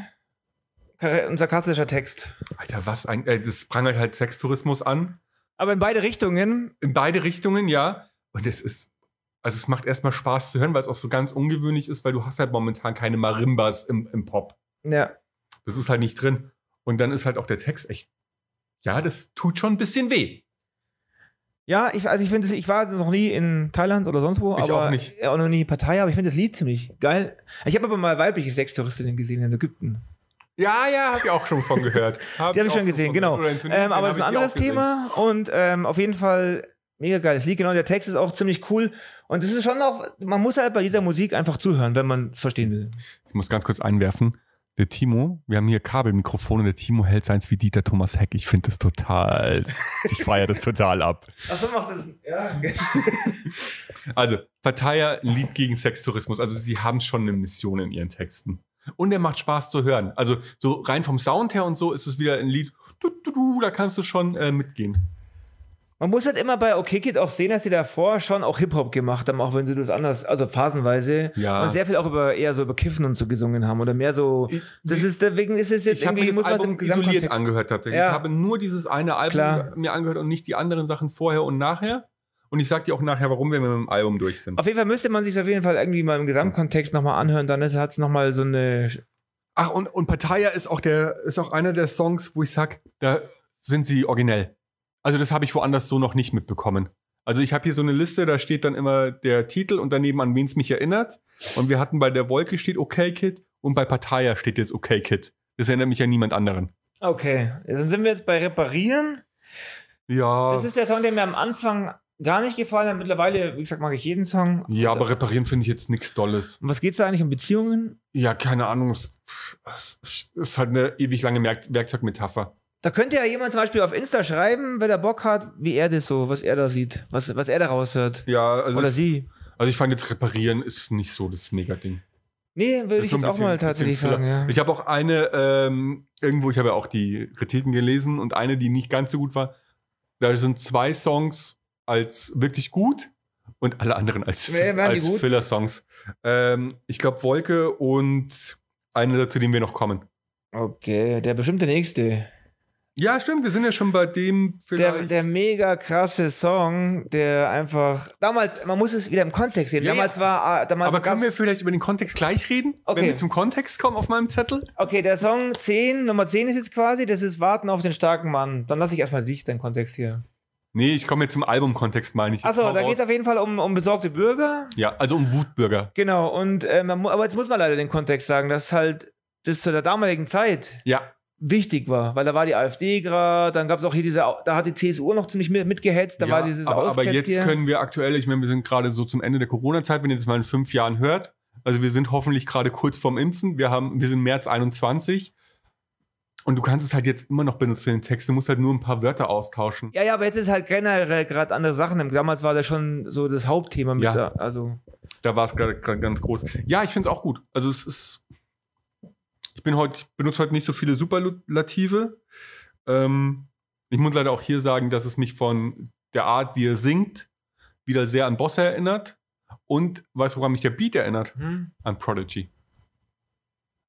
und 1.01 1.37
sarkastischer 1.37 1.87
Text. 1.87 2.33
Alter, 2.57 2.85
was 2.85 3.05
ein. 3.05 3.25
Äh, 3.25 3.39
das 3.39 3.65
prangert 3.65 3.97
halt 3.97 4.15
Sextourismus 4.15 4.81
an. 4.81 5.19
Aber 5.57 5.73
in 5.73 5.79
beide 5.79 6.03
Richtungen. 6.03 6.75
In 6.79 6.93
beide 6.93 7.23
Richtungen, 7.23 7.67
ja. 7.67 8.07
Und 8.31 8.47
es 8.47 8.61
ist. 8.61 8.91
Also 9.43 9.55
es 9.55 9.67
macht 9.67 9.85
erstmal 9.85 10.11
Spaß 10.11 10.51
zu 10.51 10.59
hören, 10.59 10.73
weil 10.73 10.81
es 10.81 10.87
auch 10.87 10.95
so 10.95 11.09
ganz 11.09 11.31
ungewöhnlich 11.31 11.89
ist, 11.89 12.05
weil 12.05 12.13
du 12.13 12.25
hast 12.25 12.37
halt 12.37 12.51
momentan 12.51 12.93
keine 12.93 13.17
Marimbas 13.17 13.83
im, 13.83 14.07
im 14.13 14.25
Pop. 14.25 14.55
Ja. 14.83 15.11
Das 15.65 15.77
ist 15.77 15.89
halt 15.89 16.01
nicht 16.01 16.15
drin. 16.15 16.51
Und 16.83 16.99
dann 16.99 17.11
ist 17.11 17.25
halt 17.25 17.39
auch 17.39 17.47
der 17.47 17.57
Text 17.57 17.89
echt. 17.89 18.11
Ja, 18.83 19.01
das 19.01 19.33
tut 19.33 19.57
schon 19.57 19.73
ein 19.73 19.77
bisschen 19.77 20.11
weh. 20.11 20.41
Ja, 21.65 21.91
ich, 21.93 22.09
also 22.09 22.23
ich 22.23 22.29
finde, 22.29 22.53
ich 22.53 22.67
war 22.67 22.85
noch 22.91 23.11
nie 23.11 23.29
in 23.29 23.69
Thailand 23.71 24.07
oder 24.07 24.21
sonst 24.21 24.41
wo, 24.41 24.57
Ich 24.57 24.63
aber 24.63 24.87
auch 24.87 24.89
nicht. 24.89 25.23
Auch 25.23 25.37
noch 25.37 25.47
nie 25.47 25.61
in 25.61 25.67
Pattaya, 25.67 26.03
aber 26.03 26.09
ich 26.09 26.15
finde 26.15 26.29
das 26.29 26.35
Lied 26.35 26.55
ziemlich 26.55 26.91
geil. 26.99 27.37
Ich 27.65 27.75
habe 27.75 27.85
aber 27.85 27.97
mal 27.97 28.17
weibliche 28.17 28.51
Sextouristinnen 28.51 29.15
gesehen 29.15 29.41
in 29.41 29.53
Ägypten. 29.53 30.01
Ja, 30.57 30.87
ja, 30.91 31.13
hab 31.13 31.23
ich 31.23 31.29
auch 31.29 31.47
schon 31.47 31.63
von 31.63 31.81
gehört. 31.81 32.19
Hab 32.37 32.53
Die 32.53 32.59
habe 32.59 32.67
ich 32.67 32.73
schon 32.73 32.85
gesehen, 32.85 33.13
genau. 33.13 33.41
Ähm, 33.41 33.91
aber 33.91 34.09
es 34.09 34.17
ist 34.17 34.21
ein 34.21 34.27
anderes. 34.27 34.53
Thema 34.53 35.09
und 35.15 35.49
ähm, 35.53 35.85
auf 35.85 35.97
jeden 35.97 36.13
Fall 36.13 36.67
mega 36.99 37.17
geiles 37.19 37.45
Lied. 37.45 37.57
Genau, 37.57 37.73
der 37.73 37.85
Text 37.85 38.09
ist 38.09 38.15
auch 38.15 38.31
ziemlich 38.31 38.69
cool 38.69 38.91
und 39.27 39.43
es 39.43 39.51
ist 39.51 39.63
schon 39.63 39.81
auch, 39.81 40.05
man 40.19 40.41
muss 40.41 40.57
halt 40.57 40.73
bei 40.73 40.83
dieser 40.83 41.01
Musik 41.01 41.33
einfach 41.33 41.57
zuhören, 41.57 41.95
wenn 41.95 42.05
man 42.05 42.31
es 42.31 42.39
verstehen 42.39 42.69
will. 42.71 42.91
Ich 43.27 43.33
muss 43.33 43.49
ganz 43.49 43.63
kurz 43.63 43.79
einwerfen. 43.79 44.37
Der 44.77 44.87
Timo, 44.87 45.41
wir 45.47 45.57
haben 45.57 45.67
hier 45.67 45.81
Kabelmikrofone, 45.81 46.63
der 46.63 46.75
Timo 46.75 47.05
hält 47.05 47.25
seins 47.25 47.51
wie 47.51 47.57
Dieter 47.57 47.83
Thomas 47.83 48.19
Heck. 48.19 48.33
Ich 48.33 48.47
finde 48.47 48.69
das 48.69 48.79
total, 48.79 49.63
ich 50.05 50.23
feiere 50.23 50.47
das 50.47 50.61
total 50.61 51.01
ab. 51.01 51.27
Achso, 51.49 51.67
macht 51.67 51.91
das, 51.91 52.07
ja. 52.25 52.61
Also, 54.15 54.37
Partei 54.61 55.19
ein 55.19 55.27
Lied 55.27 55.53
gegen 55.53 55.75
Sextourismus. 55.75 56.39
Also, 56.39 56.57
sie 56.57 56.77
haben 56.77 57.01
schon 57.01 57.23
eine 57.23 57.33
Mission 57.33 57.79
in 57.79 57.91
ihren 57.91 58.09
Texten. 58.09 58.63
Und 58.95 59.11
er 59.11 59.19
macht 59.19 59.37
Spaß 59.39 59.69
zu 59.69 59.83
hören. 59.83 60.11
Also, 60.15 60.37
so 60.57 60.81
rein 60.81 61.03
vom 61.03 61.19
Sound 61.19 61.53
her 61.53 61.65
und 61.65 61.75
so 61.75 61.91
ist 61.93 62.07
es 62.07 62.17
wieder 62.19 62.35
ein 62.37 62.47
Lied, 62.47 62.71
du, 62.99 63.09
du, 63.23 63.31
du, 63.31 63.59
da 63.61 63.69
kannst 63.71 63.97
du 63.97 64.03
schon 64.03 64.35
äh, 64.35 64.51
mitgehen. 64.51 64.97
Man 65.99 66.09
muss 66.09 66.25
halt 66.25 66.35
immer 66.41 66.57
bei 66.57 66.75
OK 66.75 66.87
Kid 66.87 67.15
auch 67.19 67.29
sehen, 67.29 67.51
dass 67.51 67.61
die 67.61 67.69
davor 67.69 68.19
schon 68.19 68.43
auch 68.43 68.57
Hip-Hop 68.57 68.91
gemacht 68.91 69.29
haben, 69.29 69.39
auch 69.39 69.53
wenn 69.53 69.67
sie 69.67 69.75
das 69.75 69.91
anders, 69.91 70.25
also 70.25 70.47
phasenweise. 70.47 71.31
Ja. 71.35 71.61
Und 71.61 71.69
sehr 71.69 71.85
viel 71.85 71.95
auch 71.95 72.07
über 72.07 72.33
eher 72.33 72.55
so 72.55 72.63
über 72.63 72.75
Kiffen 72.75 73.05
und 73.05 73.13
so 73.13 73.27
gesungen 73.27 73.67
haben 73.67 73.79
oder 73.81 73.93
mehr 73.93 74.11
so. 74.11 74.47
Ich- 74.49 74.63
Das 74.83 75.03
ist, 75.03 75.21
deswegen 75.21 75.59
ist 75.59 75.71
es 75.71 75.85
jetzt 75.85 75.99
Ich 75.99 76.05
irgendwie, 76.07 76.31
muss 76.31 76.45
man 76.45 76.55
es 76.55 76.63
im 76.63 76.79
isoliert 76.79 77.29
angehört 77.31 77.69
tatsächlich. 77.69 77.99
Ja. 77.99 78.07
Ich 78.07 78.13
habe 78.15 78.29
nur 78.29 78.57
dieses 78.57 78.87
eine 78.87 79.15
Album 79.15 79.31
Klar. 79.33 79.73
mir 79.75 79.93
angehört 79.93 80.17
und 80.17 80.27
nicht 80.27 80.47
die 80.47 80.55
anderen 80.55 80.87
Sachen 80.87 81.11
vorher 81.11 81.43
und 81.43 81.59
nachher. 81.59 82.05
Und 82.51 82.59
ich 82.59 82.67
sag 82.67 82.83
dir 82.83 82.93
auch 82.93 83.01
nachher, 83.01 83.29
warum 83.29 83.49
wir 83.51 83.61
mit 83.61 83.69
dem 83.69 83.89
Album 83.89 84.19
durch 84.19 84.41
sind. 84.41 84.59
Auf 84.59 84.65
jeden 84.65 84.75
Fall 84.75 84.85
müsste 84.85 85.07
man 85.07 85.23
sich 85.23 85.39
auf 85.39 85.47
jeden 85.47 85.63
Fall 85.63 85.75
irgendwie 85.75 86.03
mal 86.03 86.19
im 86.19 86.27
Gesamtkontext 86.27 86.93
nochmal 86.93 87.19
anhören, 87.19 87.47
dann 87.47 87.63
hat 87.63 87.91
es 87.91 87.97
nochmal 87.97 88.33
so 88.33 88.41
eine. 88.41 88.89
Ach, 89.55 89.69
und, 89.69 89.87
und 89.87 90.05
Partei 90.05 90.43
ist 90.43 90.67
auch 90.67 90.81
der, 90.81 91.15
ist 91.25 91.39
auch 91.39 91.53
einer 91.53 91.71
der 91.71 91.87
Songs, 91.87 92.35
wo 92.35 92.43
ich 92.43 92.51
sag, 92.51 92.81
da 92.99 93.21
sind 93.61 93.85
sie 93.85 94.05
originell. 94.05 94.55
Also 95.01 95.17
das 95.17 95.31
habe 95.31 95.45
ich 95.45 95.55
woanders 95.55 95.87
so 95.87 95.97
noch 95.97 96.13
nicht 96.13 96.33
mitbekommen. 96.33 96.89
Also 97.23 97.41
ich 97.41 97.53
habe 97.53 97.63
hier 97.63 97.73
so 97.73 97.81
eine 97.81 97.93
Liste, 97.93 98.25
da 98.25 98.37
steht 98.37 98.65
dann 98.65 98.75
immer 98.75 99.11
der 99.11 99.47
Titel 99.47 99.79
und 99.79 99.93
daneben 99.93 100.19
an 100.21 100.35
wen 100.35 100.45
es 100.45 100.57
mich 100.57 100.71
erinnert. 100.71 101.21
Und 101.55 101.69
wir 101.69 101.79
hatten 101.79 101.99
bei 101.99 102.09
der 102.09 102.29
Wolke 102.29 102.57
steht 102.57 102.77
Okay 102.77 103.13
Kid 103.13 103.45
und 103.61 103.75
bei 103.75 103.85
Partaya 103.85 104.35
steht 104.35 104.57
jetzt 104.57 104.73
Okay 104.73 104.99
Kid. 105.01 105.33
Das 105.57 105.69
erinnert 105.69 105.87
mich 105.87 106.03
an 106.03 106.09
niemand 106.09 106.33
anderen. 106.33 106.73
Okay, 106.99 107.51
dann 107.65 107.89
sind 107.89 108.03
wir 108.03 108.11
jetzt 108.11 108.25
bei 108.25 108.39
Reparieren. 108.39 109.21
Ja. 110.07 110.51
Das 110.51 110.65
ist 110.65 110.75
der 110.75 110.85
Song, 110.85 111.01
der 111.01 111.11
mir 111.11 111.23
am 111.23 111.35
Anfang 111.35 111.93
gar 112.21 112.41
nicht 112.41 112.55
gefallen 112.57 112.89
hat. 112.89 112.97
Mittlerweile, 112.97 113.55
wie 113.55 113.61
gesagt, 113.61 113.81
mag 113.81 113.93
ich 113.93 114.03
jeden 114.03 114.25
Song. 114.25 114.65
ja, 114.69 114.91
aber 114.91 115.09
reparieren 115.09 115.45
finde 115.45 115.63
ich 115.63 115.67
jetzt 115.67 115.89
nichts 115.89 116.13
Dolles. 116.13 116.57
Und 116.61 116.69
was 116.69 116.81
geht's 116.81 116.97
da 116.97 117.07
eigentlich 117.07 117.21
um 117.21 117.29
Beziehungen? 117.29 117.99
Ja, 118.13 118.33
keine 118.33 118.67
Ahnung. 118.67 118.91
Es, 118.91 119.15
es 119.65 120.29
ist 120.33 120.57
halt 120.57 120.69
eine 120.69 120.93
ewig 120.99 121.21
lange 121.21 121.41
Werk 121.43 121.65
Werkzeugmetapher. 121.69 122.55
Da 122.83 122.89
könnte 122.89 123.15
ja 123.17 123.25
jemand 123.25 123.51
zum 123.51 123.61
Beispiel 123.61 123.81
auf 123.81 123.93
Insta 123.93 124.23
schreiben, 124.23 124.81
wenn 124.81 124.89
er 124.89 124.97
Bock 124.97 125.23
hat, 125.23 125.51
wie 125.59 125.75
er 125.75 125.87
das 125.87 126.07
so, 126.07 126.29
was 126.29 126.41
er 126.41 126.55
da 126.55 126.67
sieht, 126.67 127.05
was, 127.11 127.35
was 127.35 127.47
er 127.47 127.59
da 127.59 127.67
raushört. 127.67 128.23
Ja, 128.25 128.55
also, 128.61 128.77
Oder 128.77 128.91
sie. 128.91 129.29
also 129.59 129.69
ich 129.69 129.77
fand 129.77 129.91
jetzt 129.93 130.09
reparieren 130.09 130.63
ist 130.63 130.91
nicht 130.91 131.11
so 131.11 131.29
das 131.29 131.51
Mega-Ding. 131.51 132.01
Nee, 132.55 132.81
würde 132.89 133.05
ich 133.05 133.11
jetzt 133.11 133.23
auch 133.23 133.29
bisschen- 133.29 133.43
mal 133.45 133.57
tatsächlich 133.59 133.99
sagen, 133.99 134.25
ja. 134.25 134.47
Ich 134.47 134.57
habe 134.59 134.71
auch 134.71 134.87
eine, 134.87 135.29
ähm, 135.31 136.07
irgendwo, 136.21 136.49
ich 136.49 136.57
habe 136.57 136.69
ja 136.69 136.73
auch 136.73 136.87
die 136.87 137.29
Kritiken 137.35 137.71
gelesen 137.71 138.19
und 138.19 138.33
eine, 138.35 138.57
die 138.57 138.69
nicht 138.69 138.89
ganz 138.89 139.11
so 139.11 139.19
gut 139.19 139.35
war. 139.35 139.53
Da 140.19 140.35
sind 140.35 140.59
zwei 140.59 140.93
Songs 140.93 141.60
als 141.91 142.31
wirklich 142.35 142.71
gut 142.71 143.09
und 143.59 143.81
alle 143.81 143.95
anderen 143.95 144.23
als, 144.23 144.51
als? 144.53 145.07
Filler-Songs. 145.19 145.85
Ähm, 146.23 146.73
ich 146.87 146.97
glaube 146.97 147.21
Wolke 147.23 147.71
und 147.71 148.57
eine, 148.93 149.29
zu 149.29 149.39
dem 149.39 149.53
wir 149.53 149.59
noch 149.59 149.73
kommen. 149.73 150.05
Okay, 150.53 151.21
der 151.21 151.33
bestimmt 151.33 151.61
der 151.61 151.67
nächste. 151.67 152.27
Ja, 152.97 153.19
stimmt, 153.21 153.43
wir 153.45 153.51
sind 153.51 153.63
ja 153.63 153.71
schon 153.71 153.93
bei 153.93 154.05
dem 154.05 154.59
Der, 154.69 155.03
der 155.03 155.23
mega 155.23 155.77
krasse 155.77 156.29
Song, 156.29 157.09
der 157.09 157.49
einfach. 157.49 158.09
Damals, 158.19 158.65
man 158.65 158.77
muss 158.77 158.93
es 158.93 159.09
wieder 159.09 159.21
im 159.21 159.31
Kontext 159.31 159.71
sehen. 159.71 159.83
Ja, 159.85 159.93
damals 159.93 160.19
war. 160.19 160.43
ah, 160.43 160.65
Damals 160.65 160.93
aber 160.93 161.01
können 161.01 161.21
wir 161.21 161.31
vielleicht 161.31 161.61
über 161.61 161.71
den 161.71 161.79
Kontext 161.79 162.17
gleich 162.17 162.49
reden? 162.49 162.75
Okay. 162.83 162.99
Wenn 163.01 163.07
wir 163.07 163.15
zum 163.15 163.29
Kontext 163.29 163.79
kommen 163.79 163.95
auf 163.95 164.09
meinem 164.09 164.27
Zettel? 164.27 164.67
Okay, 164.75 165.01
der 165.01 165.15
Song 165.17 165.53
10, 165.57 166.03
Nummer 166.03 166.25
10 166.25 166.49
ist 166.49 166.57
jetzt 166.57 166.73
quasi, 166.73 167.05
das 167.05 167.21
ist 167.21 167.39
Warten 167.39 167.69
auf 167.69 167.81
den 167.81 167.93
starken 167.93 168.29
Mann. 168.29 168.65
Dann 168.67 168.79
lasse 168.79 168.93
ich 168.93 168.99
erstmal 168.99 169.23
dich, 169.23 169.45
deinen 169.45 169.59
Kontext 169.59 169.95
hier. 169.95 170.23
Nee, 170.73 170.95
ich 170.95 171.05
komme 171.05 171.25
jetzt 171.25 171.33
zum 171.33 171.43
Albumkontext, 171.43 172.15
meine 172.15 172.35
ich. 172.35 172.45
Achso, 172.45 172.71
da 172.71 172.81
geht 172.83 172.93
es 172.93 172.99
auf 173.01 173.09
jeden 173.09 173.25
Fall 173.25 173.37
um, 173.37 173.59
um 173.59 173.73
besorgte 173.73 174.09
Bürger. 174.09 174.69
Ja, 174.75 174.95
also 174.97 175.15
um 175.15 175.33
Wutbürger. 175.33 175.91
Genau, 175.95 176.27
und 176.29 176.63
äh, 176.63 176.83
man, 176.83 177.05
aber 177.07 177.25
jetzt 177.25 177.35
muss 177.35 177.49
man 177.49 177.59
leider 177.59 177.75
den 177.75 177.89
Kontext 177.89 178.27
sagen, 178.27 178.47
dass 178.47 178.71
halt 178.71 179.11
das 179.43 179.61
zu 179.61 179.71
der 179.71 179.81
damaligen 179.81 180.27
Zeit 180.27 180.79
Ja, 180.85 181.01
wichtig 181.39 181.89
war, 181.89 182.15
weil 182.15 182.23
da 182.23 182.33
war 182.33 182.45
die 182.45 182.55
AfD 182.55 183.01
gerade, 183.01 183.51
dann 183.51 183.67
gab 183.67 183.79
es 183.79 183.85
auch 183.85 183.93
hier 183.93 184.03
diese, 184.03 184.23
da 184.45 184.55
hat 184.55 184.67
die 184.67 184.73
CSU 184.73 185.13
noch 185.13 185.25
ziemlich 185.25 185.49
mit, 185.49 185.67
mitgehetzt, 185.67 186.21
da 186.21 186.27
ja 186.27 186.31
war 186.31 186.43
dieses 186.43 186.67
aber, 186.67 186.81
aber 186.81 186.87
Ausketzt 186.89 187.13
jetzt 187.13 187.27
hier. 187.27 187.43
können 187.43 187.67
wir 187.67 187.79
aktuell, 187.79 188.15
ich 188.15 188.27
meine, 188.27 188.41
wir 188.41 188.47
sind 188.47 188.63
gerade 188.63 188.91
so 188.91 189.03
zum 189.03 189.21
Ende 189.21 189.39
der 189.39 189.47
Corona-Zeit, 189.47 190.03
wenn 190.03 190.11
ihr 190.11 190.15
das 190.15 190.27
mal 190.27 190.35
in 190.35 190.43
fünf 190.43 190.73
Jahren 190.73 190.99
hört. 190.99 191.33
Also 191.63 191.81
wir 191.81 191.91
sind 191.91 192.11
hoffentlich 192.11 192.45
gerade 192.45 192.69
kurz 192.71 192.97
vorm 192.97 193.17
Impfen. 193.17 193.57
Wir 193.57 193.69
haben, 193.69 193.99
wir 193.99 194.07
sind 194.07 194.21
März 194.21 194.47
21. 194.47 195.33
Und 196.43 196.55
du 196.55 196.61
kannst 196.61 196.85
es 196.85 196.93
halt 196.93 197.05
jetzt 197.05 197.29
immer 197.29 197.43
noch 197.43 197.55
benutzen, 197.55 197.91
den 197.91 198.01
Text. 198.01 198.27
Du 198.27 198.33
musst 198.33 198.49
halt 198.49 198.59
nur 198.59 198.73
ein 198.73 198.79
paar 198.79 199.01
Wörter 199.03 199.29
austauschen. 199.29 199.91
Ja, 199.93 200.03
ja, 200.03 200.13
aber 200.15 200.25
jetzt 200.25 200.37
ist 200.37 200.49
halt 200.49 200.65
generell 200.67 201.25
gerade 201.25 201.53
andere 201.53 201.73
Sachen. 201.73 202.09
Damals 202.09 202.41
war 202.43 202.53
das 202.53 202.65
schon 202.65 203.09
so 203.09 203.27
das 203.27 203.47
Hauptthema 203.47 203.93
mit 203.95 204.03
Ja. 204.05 204.13
da, 204.13 204.27
also 204.29 204.79
Da 205.21 205.35
war 205.35 205.45
es 205.45 205.55
gerade 205.55 205.75
ganz 205.99 206.21
groß. 206.21 206.45
Ja, 206.65 206.83
ich 206.83 206.89
finde 206.89 207.09
es 207.09 207.13
auch 207.15 207.21
gut. 207.21 207.41
Also 207.53 207.69
es 207.69 207.85
ist. 207.85 208.21
Ich 209.53 209.63
bin 209.63 209.75
heute, 209.75 210.05
benutze 210.17 210.41
heute 210.41 210.53
nicht 210.53 210.65
so 210.65 210.73
viele 210.73 210.95
Superlative. 210.95 212.19
Ähm, 212.87 213.47
ich 213.89 213.99
muss 213.99 214.13
leider 214.13 214.31
auch 214.31 214.41
hier 214.41 214.61
sagen, 214.61 214.89
dass 214.89 215.05
es 215.05 215.17
mich 215.17 215.33
von 215.33 215.83
der 216.13 216.23
Art, 216.23 216.55
wie 216.55 216.65
er 216.65 216.77
singt, 216.77 217.29
wieder 217.85 218.07
sehr 218.07 218.25
an 218.25 218.37
Bossa 218.37 218.63
erinnert. 218.63 219.17
Und 219.67 220.03
weißt 220.13 220.35
du, 220.35 220.39
woran 220.39 220.53
mich 220.53 220.61
der 220.61 220.69
Beat 220.71 220.95
erinnert? 220.95 221.35
hm. 221.35 221.71
An 221.83 221.99
Prodigy. 221.99 222.49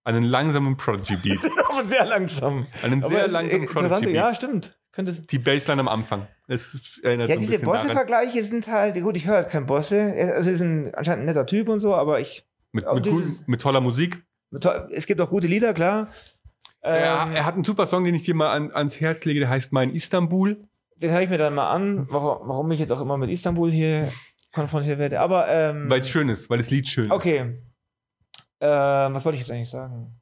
Einen 0.04 0.24
langsamen 0.24 0.76
Prodigy-Beat. 0.76 1.48
aber 1.68 1.82
sehr 1.82 2.04
langsam. 2.06 2.66
Einen 2.82 3.00
sehr 3.02 3.26
es- 3.26 3.32
langsamen 3.32 3.66
Prodigy-Beat. 3.66 4.14
ja, 4.14 4.34
stimmt. 4.34 4.78
Könnte 4.90 5.12
es- 5.12 5.26
Die 5.26 5.38
Bassline 5.38 5.80
am 5.80 5.88
Anfang. 5.88 6.26
Es 6.48 7.00
erinnert 7.02 7.28
Ja, 7.28 7.36
so 7.36 7.40
ein 7.40 7.46
diese. 7.46 7.64
Bosse-Vergleiche 7.64 8.42
sind 8.44 8.66
halt, 8.68 9.00
gut, 9.00 9.16
ich 9.16 9.26
höre 9.26 9.36
halt 9.36 9.48
kein 9.48 9.66
Bosse. 9.66 9.96
Er- 9.96 10.34
Also, 10.34 10.50
ist 10.50 10.60
ein 10.60 10.94
anscheinend 10.94 11.22
ein 11.22 11.26
netter 11.26 11.46
Typ 11.46 11.68
und 11.68 11.80
so, 11.80 11.94
aber 11.94 12.20
ich. 12.20 12.44
Mit, 12.72 12.84
aber 12.84 12.96
mit, 12.96 13.06
cool, 13.06 13.20
dieses- 13.20 13.46
mit 13.46 13.60
toller 13.62 13.80
Musik. 13.80 14.22
Es 14.90 15.06
gibt 15.06 15.20
auch 15.20 15.30
gute 15.30 15.46
Lieder, 15.46 15.72
klar. 15.72 16.08
er, 16.82 17.26
Ähm, 17.28 17.32
er 17.34 17.46
hat 17.46 17.54
einen 17.54 17.64
super 17.64 17.86
Song, 17.86 18.04
den 18.04 18.14
ich 18.14 18.24
dir 18.24 18.34
mal 18.34 18.50
an, 18.52 18.70
ans 18.72 19.00
Herz 19.00 19.24
lege, 19.24 19.40
der 19.40 19.48
heißt 19.48 19.72
Mein 19.72 19.90
Istanbul. 19.90 20.68
den 20.96 21.10
höre 21.10 21.20
ich 21.22 21.30
mir 21.30 21.38
dann 21.38 21.54
mal 21.54 21.70
an, 21.70 22.06
warum, 22.10 22.48
warum 22.48 22.70
ich 22.72 22.80
jetzt 22.80 22.90
auch 22.92 23.00
immer 23.00 23.16
mit 23.16 23.30
Istanbul 23.30 23.72
hier 23.72 24.12
konfrontiert 24.52 24.98
werde. 24.98 25.20
Aber, 25.20 25.48
ähm, 25.48 25.88
Weil 25.88 26.00
es 26.00 26.08
schön 26.10 26.28
ist, 26.28 26.50
weil 26.50 26.58
das 26.58 26.70
Lied 26.70 26.86
schön 26.88 27.06
ist. 27.06 27.10
Okay. 27.12 27.62
Ähm, 28.62 29.14
was 29.14 29.24
wollte 29.24 29.36
ich 29.36 29.40
jetzt 29.42 29.50
eigentlich 29.50 29.68
sagen? 29.70 30.20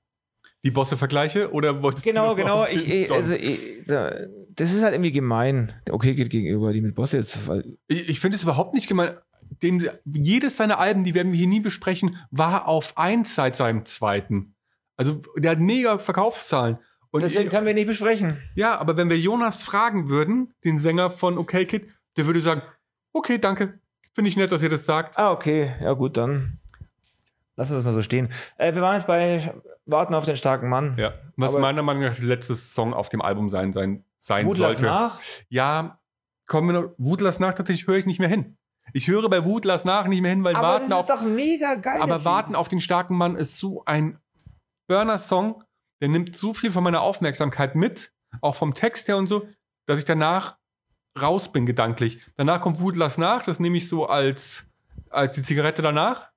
Die 0.64 0.70
Bosse-Vergleiche 0.70 1.52
oder 1.52 1.82
wolltest 1.82 2.04
Genau, 2.04 2.30
du 2.30 2.36
genau. 2.36 2.64
den 2.64 2.76
Ich, 2.78 3.10
also, 3.12 3.34
ich, 3.34 3.84
da- 3.86 4.14
das 4.50 4.72
ist 4.72 4.82
halt 4.82 4.94
irgendwie 4.94 5.12
gemein. 5.12 5.72
Der 5.86 5.94
Okay 5.94 6.14
geht 6.14 6.30
gegenüber, 6.30 6.72
die 6.72 6.80
mit 6.80 6.94
Bosse 6.94 7.18
jetzt. 7.18 7.38
Ich, 7.86 8.08
ich 8.08 8.20
finde 8.20 8.36
es 8.36 8.42
überhaupt 8.42 8.74
nicht 8.74 8.88
gemein. 8.88 9.14
Den, 9.62 9.88
jedes 10.04 10.56
seiner 10.56 10.78
Alben, 10.78 11.02
die 11.04 11.14
werden 11.14 11.32
wir 11.32 11.38
hier 11.38 11.48
nie 11.48 11.60
besprechen, 11.60 12.16
war 12.30 12.68
auf 12.68 12.96
eins 12.96 13.34
seit 13.34 13.56
seinem 13.56 13.84
zweiten. 13.84 14.54
Also 14.96 15.20
der 15.36 15.52
hat 15.52 15.60
mega 15.60 15.98
Verkaufszahlen. 15.98 16.78
Und 17.10 17.22
deswegen 17.24 17.48
können 17.50 17.66
wir 17.66 17.74
nicht 17.74 17.86
besprechen. 17.88 18.36
ja, 18.54 18.78
aber 18.78 18.96
wenn 18.96 19.10
wir 19.10 19.18
Jonas 19.18 19.64
fragen 19.64 20.08
würden, 20.08 20.54
den 20.64 20.78
Sänger 20.78 21.10
von 21.10 21.36
Okay 21.38 21.64
Kid, 21.64 21.88
der 22.16 22.26
würde 22.26 22.40
sagen, 22.40 22.62
okay, 23.12 23.38
danke. 23.38 23.80
Finde 24.14 24.28
ich 24.28 24.36
nett, 24.36 24.52
dass 24.52 24.62
ihr 24.62 24.68
das 24.68 24.84
sagt. 24.86 25.18
Ah, 25.18 25.32
okay. 25.32 25.72
Ja, 25.80 25.92
gut, 25.94 26.16
dann 26.16 26.59
lassen 27.60 27.72
wir 27.72 27.76
das 27.76 27.84
mal 27.84 27.92
so 27.92 28.02
stehen. 28.02 28.28
Äh, 28.56 28.74
wir 28.74 28.82
waren 28.82 28.94
jetzt 28.94 29.06
bei 29.06 29.54
Warten 29.86 30.14
auf 30.14 30.24
den 30.24 30.34
starken 30.36 30.68
Mann. 30.68 30.96
Ja. 30.98 31.12
Was 31.36 31.52
Aber- 31.52 31.60
meiner 31.60 31.82
Meinung 31.82 32.02
nach 32.04 32.16
der 32.16 32.24
letzte 32.24 32.54
Song 32.54 32.92
auf 32.94 33.08
dem 33.10 33.20
Album 33.22 33.48
sein, 33.48 33.72
sein, 33.72 34.04
sein 34.16 34.46
Wut 34.46 34.56
sollte. 34.56 34.84
nach. 34.86 35.20
Ja, 35.48 35.98
kommen 36.46 36.68
wir 36.74 36.80
noch. 36.80 36.90
Wut 36.98 37.20
lass 37.20 37.38
nach, 37.38 37.54
tatsächlich 37.54 37.86
höre 37.86 37.96
ich 37.98 38.06
nicht 38.06 38.18
mehr 38.18 38.28
hin. 38.28 38.56
Ich 38.92 39.06
höre 39.08 39.28
bei 39.28 39.44
Wut 39.44 39.64
lass 39.64 39.84
nach 39.84 40.06
nicht 40.08 40.20
mehr 40.22 40.30
hin, 40.30 40.42
weil 40.42 40.56
Aber 40.56 40.66
Warten 40.68 40.88
das 40.90 40.98
auf 40.98 41.08
ist 41.08 41.22
doch 41.22 41.22
mega 41.28 41.74
geil. 41.76 42.00
Aber 42.00 42.24
Warten 42.24 42.56
auf 42.56 42.66
den 42.66 42.80
starken 42.80 43.16
Mann 43.16 43.36
ist 43.36 43.58
so 43.58 43.84
ein 43.84 44.18
Burner-Song, 44.88 45.62
der 46.00 46.08
nimmt 46.08 46.34
so 46.36 46.52
viel 46.54 46.70
von 46.70 46.82
meiner 46.82 47.02
Aufmerksamkeit 47.02 47.74
mit, 47.76 48.12
auch 48.40 48.54
vom 48.56 48.74
Text 48.74 49.06
her 49.06 49.16
und 49.16 49.28
so, 49.28 49.46
dass 49.86 49.98
ich 49.98 50.04
danach 50.04 50.56
raus 51.20 51.52
bin 51.52 51.66
gedanklich. 51.66 52.20
Danach 52.36 52.60
kommt 52.60 52.80
Wut 52.80 52.96
lass 52.96 53.18
nach, 53.18 53.42
das 53.42 53.60
nehme 53.60 53.76
ich 53.76 53.88
so 53.88 54.06
als, 54.06 54.66
als 55.10 55.34
die 55.34 55.42
Zigarette 55.42 55.82
danach. 55.82 56.29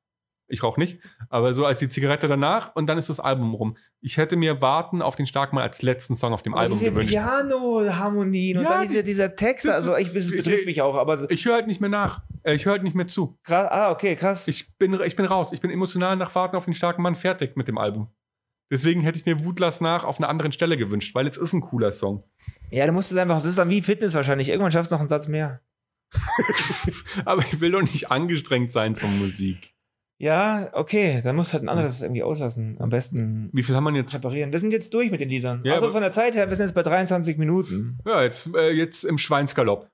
Ich 0.53 0.61
rauche 0.61 0.79
nicht, 0.79 0.99
aber 1.29 1.55
so 1.55 1.65
als 1.65 1.79
die 1.79 1.89
Zigarette 1.89 2.27
danach 2.27 2.75
und 2.75 2.85
dann 2.85 2.99
ist 2.99 3.09
das 3.09 3.19
Album 3.19 3.55
rum. 3.55 3.75
Ich 4.01 4.17
hätte 4.17 4.35
mir 4.35 4.61
Warten 4.61 5.01
auf 5.01 5.15
den 5.15 5.25
starken 5.25 5.55
Mann 5.55 5.63
als 5.63 5.81
letzten 5.81 6.15
Song 6.15 6.31
auf 6.31 6.43
dem 6.43 6.53
Album 6.53 6.77
diese 6.77 6.91
gewünscht. 6.91 7.09
Piano-Harmonien 7.11 8.57
und 8.59 8.63
Ja, 8.65 8.69
dann 8.69 8.81
die- 8.83 8.87
diese, 8.89 9.03
dieser 9.03 9.35
Text, 9.35 9.67
also 9.67 9.97
ich, 9.97 10.13
das 10.13 10.29
ich- 10.31 10.37
betrifft 10.37 10.65
mich 10.67 10.81
auch, 10.83 10.95
aber 10.95 11.29
Ich 11.31 11.43
höre 11.45 11.55
halt 11.55 11.65
nicht 11.67 11.81
mehr 11.81 11.89
nach. 11.89 12.21
Äh, 12.43 12.53
Ich 12.53 12.65
höre 12.65 12.73
halt 12.73 12.83
nicht 12.83 12.95
mehr 12.95 13.07
zu. 13.07 13.37
krass, 13.43 13.67
ah, 13.71 13.89
okay, 13.91 14.15
krass. 14.15 14.47
Ich 14.47 14.77
bin, 14.77 14.93
ich 15.03 15.15
bin 15.15 15.25
raus. 15.25 15.51
Ich 15.53 15.59
bin 15.61 15.71
emotional 15.71 16.15
nach 16.17 16.35
Warten 16.35 16.55
auf 16.55 16.65
den 16.65 16.75
starken 16.75 17.01
Mann 17.01 17.15
fertig 17.15 17.55
mit 17.57 17.67
dem 17.67 17.77
Album. 17.79 18.09
Deswegen 18.71 19.01
hätte 19.01 19.17
ich 19.17 19.25
mir 19.25 19.43
Wut 19.43 19.59
lass 19.59 19.81
nach 19.81 20.03
auf 20.03 20.19
einer 20.19 20.29
anderen 20.29 20.51
Stelle 20.51 20.77
gewünscht, 20.77 21.15
weil 21.15 21.25
es 21.27 21.37
ist 21.37 21.53
ein 21.53 21.61
cooler 21.61 21.91
Song. 21.91 22.23
ja, 22.69 22.85
du 22.85 22.91
musst 22.93 23.11
es 23.11 23.17
einfach, 23.17 23.35
das 23.35 23.45
ist 23.45 23.57
dann 23.57 23.69
wie 23.71 23.81
Fitness 23.81 24.13
wahrscheinlich. 24.13 24.49
Irgendwann 24.49 24.71
schaffst 24.71 24.91
du 24.91 24.95
noch 24.95 24.99
einen 24.99 25.09
Satz 25.09 25.27
mehr. 25.27 25.61
Aber 27.25 27.41
ich 27.41 27.59
will 27.59 27.71
doch 27.71 27.81
nicht 27.81 28.11
angestrengt 28.11 28.71
sein 28.71 28.95
von 28.95 29.17
Musik. 29.17 29.72
Ja, 30.19 30.69
okay, 30.73 31.21
dann 31.23 31.35
musst 31.35 31.51
du 31.51 31.53
halt 31.53 31.63
ein 31.63 31.69
anderes 31.69 32.01
irgendwie 32.01 32.23
auslassen. 32.23 32.77
Am 32.79 32.89
besten 32.89 33.49
Wie 33.51 33.63
viel 33.63 33.75
haben 33.75 33.83
wir 33.83 33.93
jetzt? 33.93 34.13
reparieren. 34.13 34.51
Wir 34.51 34.59
sind 34.59 34.71
jetzt 34.71 34.93
durch 34.93 35.11
mit 35.11 35.19
den 35.19 35.29
Liedern. 35.29 35.61
Ja, 35.65 35.73
also 35.73 35.91
von 35.91 36.01
der 36.01 36.11
Zeit 36.11 36.35
her, 36.35 36.49
wir 36.49 36.55
sind 36.55 36.67
jetzt 36.67 36.75
bei 36.75 36.83
23 36.83 37.37
Minuten. 37.37 37.99
Ja, 38.05 38.21
jetzt, 38.21 38.49
äh, 38.55 38.71
jetzt 38.71 39.03
im 39.03 39.17
Schweinsgalopp. 39.17 39.89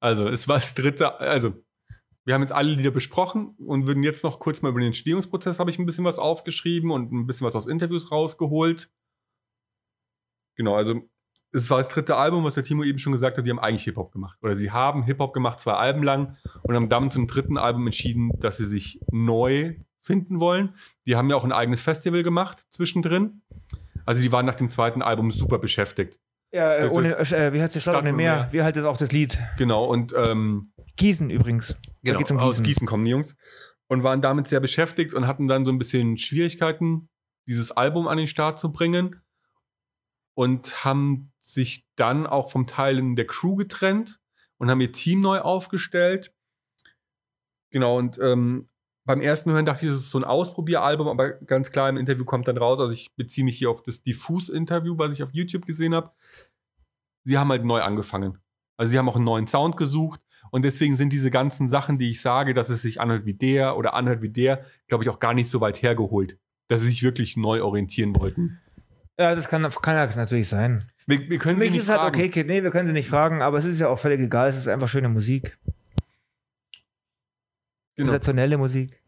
Also, 0.00 0.28
es 0.28 0.48
war 0.48 0.56
das 0.56 0.74
dritte, 0.74 1.20
also, 1.20 1.54
wir 2.24 2.34
haben 2.34 2.42
jetzt 2.42 2.52
alle 2.52 2.72
Lieder 2.72 2.90
besprochen 2.90 3.54
und 3.58 3.86
würden 3.86 4.02
jetzt 4.02 4.24
noch 4.24 4.40
kurz 4.40 4.62
mal 4.62 4.70
über 4.70 4.80
den 4.80 4.88
Entstehungsprozess, 4.88 5.58
habe 5.58 5.70
ich 5.70 5.78
ein 5.78 5.86
bisschen 5.86 6.04
was 6.04 6.18
aufgeschrieben 6.18 6.90
und 6.90 7.12
ein 7.12 7.26
bisschen 7.26 7.46
was 7.46 7.56
aus 7.56 7.66
Interviews 7.66 8.10
rausgeholt. 8.10 8.90
Genau, 10.56 10.74
also, 10.74 11.02
es 11.52 11.68
war 11.70 11.78
das 11.78 11.88
dritte 11.88 12.16
Album, 12.16 12.44
was 12.44 12.54
der 12.54 12.64
Timo 12.64 12.84
eben 12.84 12.98
schon 12.98 13.12
gesagt 13.12 13.36
hat, 13.36 13.46
die 13.46 13.50
haben 13.50 13.58
eigentlich 13.58 13.84
Hip-Hop 13.84 14.12
gemacht. 14.12 14.38
Oder 14.42 14.54
sie 14.54 14.70
haben 14.70 15.02
Hip-Hop 15.02 15.32
gemacht, 15.32 15.58
zwei 15.58 15.72
Alben 15.72 16.02
lang 16.02 16.36
und 16.62 16.74
haben 16.74 16.88
dann 16.88 17.10
zum 17.10 17.26
dritten 17.26 17.58
Album 17.58 17.86
entschieden, 17.86 18.30
dass 18.40 18.58
sie 18.58 18.66
sich 18.66 19.00
neu 19.10 19.74
finden 20.00 20.40
wollen. 20.40 20.74
Die 21.06 21.16
haben 21.16 21.28
ja 21.28 21.36
auch 21.36 21.44
ein 21.44 21.52
eigenes 21.52 21.82
Festival 21.82 22.22
gemacht 22.22 22.64
zwischendrin. 22.70 23.42
Also, 24.06 24.22
die 24.22 24.32
waren 24.32 24.46
nach 24.46 24.54
dem 24.54 24.70
zweiten 24.70 25.02
Album 25.02 25.30
super 25.30 25.58
beschäftigt. 25.58 26.18
Ja, 26.52 26.74
äh, 26.74 26.88
ohne, 26.88 27.16
äh, 27.16 27.52
wie 27.52 27.62
heißt 27.62 27.74
der 27.74 27.80
Stadt 27.80 27.94
Stadt 27.94 28.02
ohne 28.02 28.10
ohne 28.10 28.16
Meer? 28.16 28.48
Meer. 28.50 28.68
Wie 28.68 28.72
das 28.72 28.84
auch 28.84 28.96
das 28.96 29.12
Lied? 29.12 29.38
Genau, 29.56 29.84
und 29.84 30.14
ähm, 30.16 30.72
Gießen 30.96 31.30
übrigens. 31.30 31.76
genau, 32.02 32.18
um 32.18 32.38
aus 32.38 32.56
Gießen. 32.56 32.64
Gießen 32.64 32.86
kommen 32.86 33.04
die 33.04 33.12
Jungs. 33.12 33.36
Und 33.88 34.04
waren 34.04 34.22
damit 34.22 34.46
sehr 34.46 34.60
beschäftigt 34.60 35.14
und 35.14 35.26
hatten 35.26 35.48
dann 35.48 35.64
so 35.64 35.72
ein 35.72 35.78
bisschen 35.78 36.16
Schwierigkeiten, 36.16 37.08
dieses 37.48 37.72
Album 37.72 38.06
an 38.06 38.18
den 38.18 38.26
Start 38.26 38.58
zu 38.58 38.70
bringen. 38.70 39.20
Und 40.40 40.86
haben 40.86 41.30
sich 41.38 41.86
dann 41.96 42.26
auch 42.26 42.50
vom 42.50 42.66
Teilen 42.66 43.14
der 43.14 43.26
Crew 43.26 43.56
getrennt 43.56 44.20
und 44.56 44.70
haben 44.70 44.80
ihr 44.80 44.90
Team 44.90 45.20
neu 45.20 45.40
aufgestellt. 45.40 46.32
Genau, 47.70 47.98
und 47.98 48.18
ähm, 48.22 48.64
beim 49.04 49.20
ersten 49.20 49.52
Hören 49.52 49.66
dachte 49.66 49.84
ich, 49.84 49.92
das 49.92 50.00
ist 50.00 50.10
so 50.10 50.16
ein 50.16 50.24
Ausprobieralbum, 50.24 51.08
aber 51.08 51.32
ganz 51.32 51.72
klar 51.72 51.90
im 51.90 51.98
Interview 51.98 52.24
kommt 52.24 52.48
dann 52.48 52.56
raus, 52.56 52.80
also 52.80 52.94
ich 52.94 53.14
beziehe 53.16 53.44
mich 53.44 53.58
hier 53.58 53.68
auf 53.68 53.82
das 53.82 54.02
Diffus-Interview, 54.02 54.96
was 54.96 55.12
ich 55.12 55.22
auf 55.22 55.28
YouTube 55.34 55.66
gesehen 55.66 55.94
habe. 55.94 56.10
Sie 57.24 57.36
haben 57.36 57.50
halt 57.50 57.66
neu 57.66 57.82
angefangen. 57.82 58.38
Also 58.78 58.92
sie 58.92 58.98
haben 58.98 59.10
auch 59.10 59.16
einen 59.16 59.26
neuen 59.26 59.46
Sound 59.46 59.76
gesucht 59.76 60.22
und 60.50 60.64
deswegen 60.64 60.96
sind 60.96 61.12
diese 61.12 61.30
ganzen 61.30 61.68
Sachen, 61.68 61.98
die 61.98 62.08
ich 62.08 62.22
sage, 62.22 62.54
dass 62.54 62.70
es 62.70 62.80
sich 62.80 62.98
anhört 62.98 63.26
wie 63.26 63.34
der 63.34 63.76
oder 63.76 63.92
anhört 63.92 64.22
wie 64.22 64.30
der, 64.30 64.64
glaube 64.88 65.04
ich, 65.04 65.10
auch 65.10 65.18
gar 65.18 65.34
nicht 65.34 65.50
so 65.50 65.60
weit 65.60 65.82
hergeholt, 65.82 66.38
dass 66.68 66.80
sie 66.80 66.88
sich 66.88 67.02
wirklich 67.02 67.36
neu 67.36 67.62
orientieren 67.62 68.16
wollten. 68.16 68.58
Ja, 69.20 69.34
das 69.34 69.48
kann, 69.48 69.62
kann 69.82 69.96
ja 69.96 70.16
natürlich 70.16 70.48
sein. 70.48 70.90
Wir, 71.06 71.28
wir 71.28 71.38
können 71.38 71.58
Für 71.58 71.64
sie 71.64 71.66
mich 71.66 71.72
nicht 71.72 71.82
ist 71.82 71.88
halt 71.90 72.00
fragen. 72.00 72.16
okay, 72.16 72.30
Kid. 72.30 72.46
Nee, 72.46 72.62
wir 72.62 72.70
können 72.70 72.86
sie 72.86 72.94
nicht 72.94 73.10
fragen, 73.10 73.42
aber 73.42 73.58
es 73.58 73.66
ist 73.66 73.78
ja 73.78 73.88
auch 73.88 73.98
völlig 73.98 74.18
egal. 74.18 74.48
Es 74.48 74.56
ist 74.56 74.66
einfach 74.66 74.88
schöne 74.88 75.10
Musik. 75.10 75.58
Genau. 77.96 78.12
Sensationelle 78.12 78.56
Musik. 78.56 78.98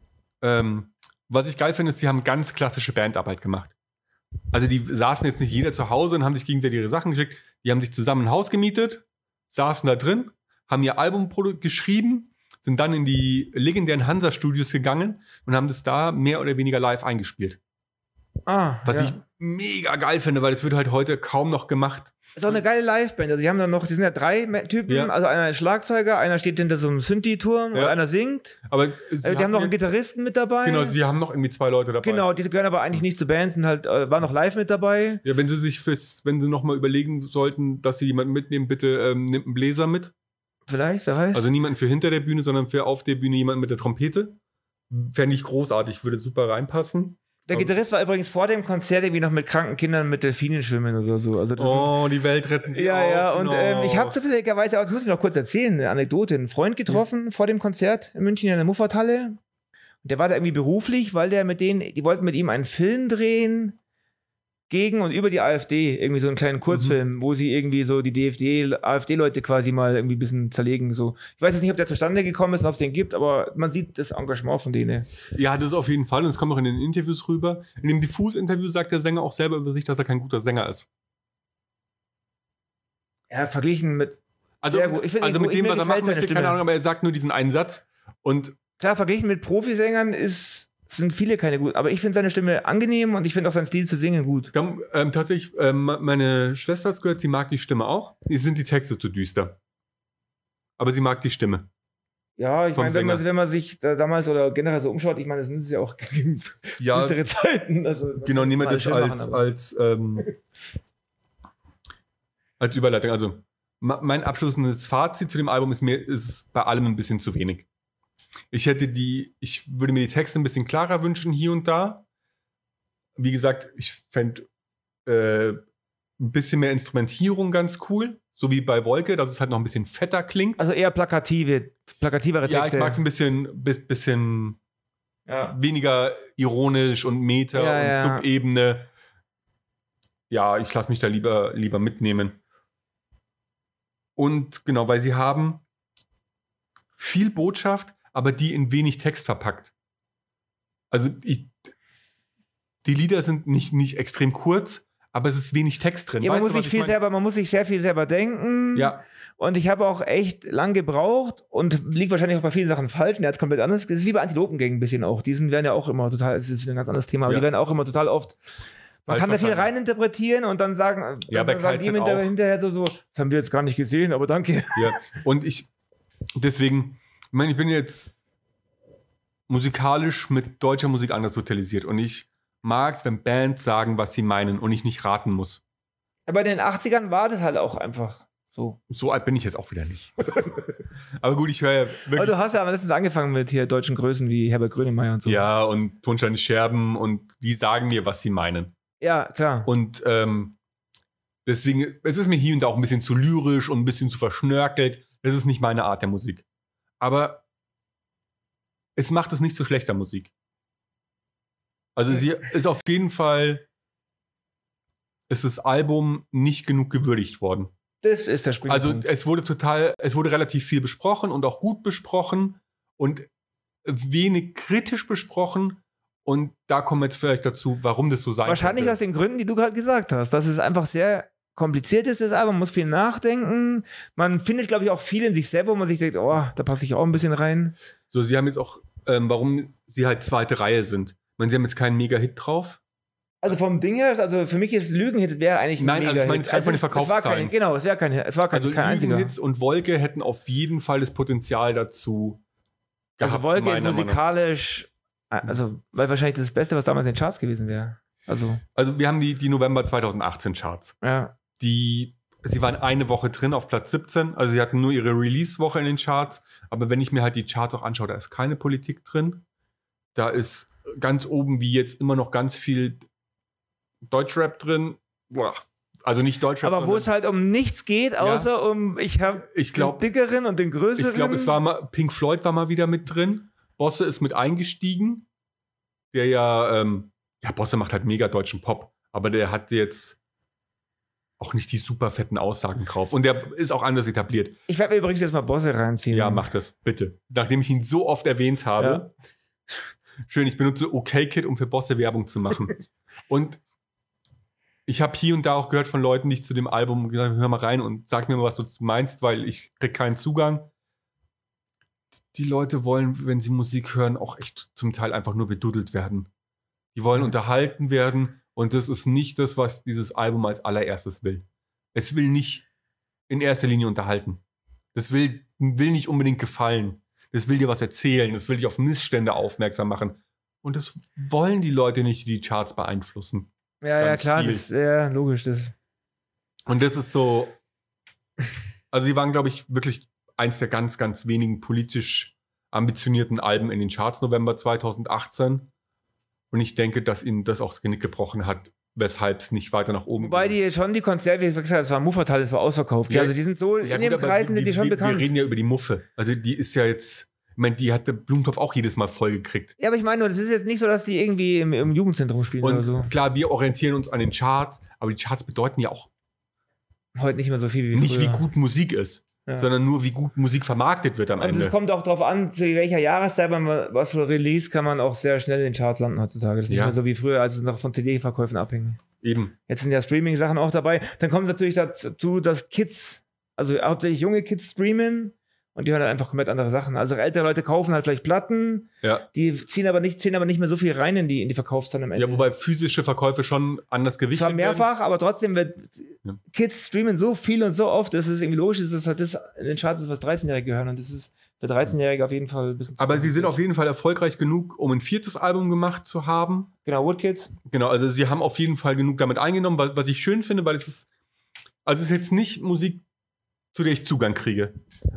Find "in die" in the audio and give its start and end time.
12.92-13.51, 391.17-391.41, 391.43-391.55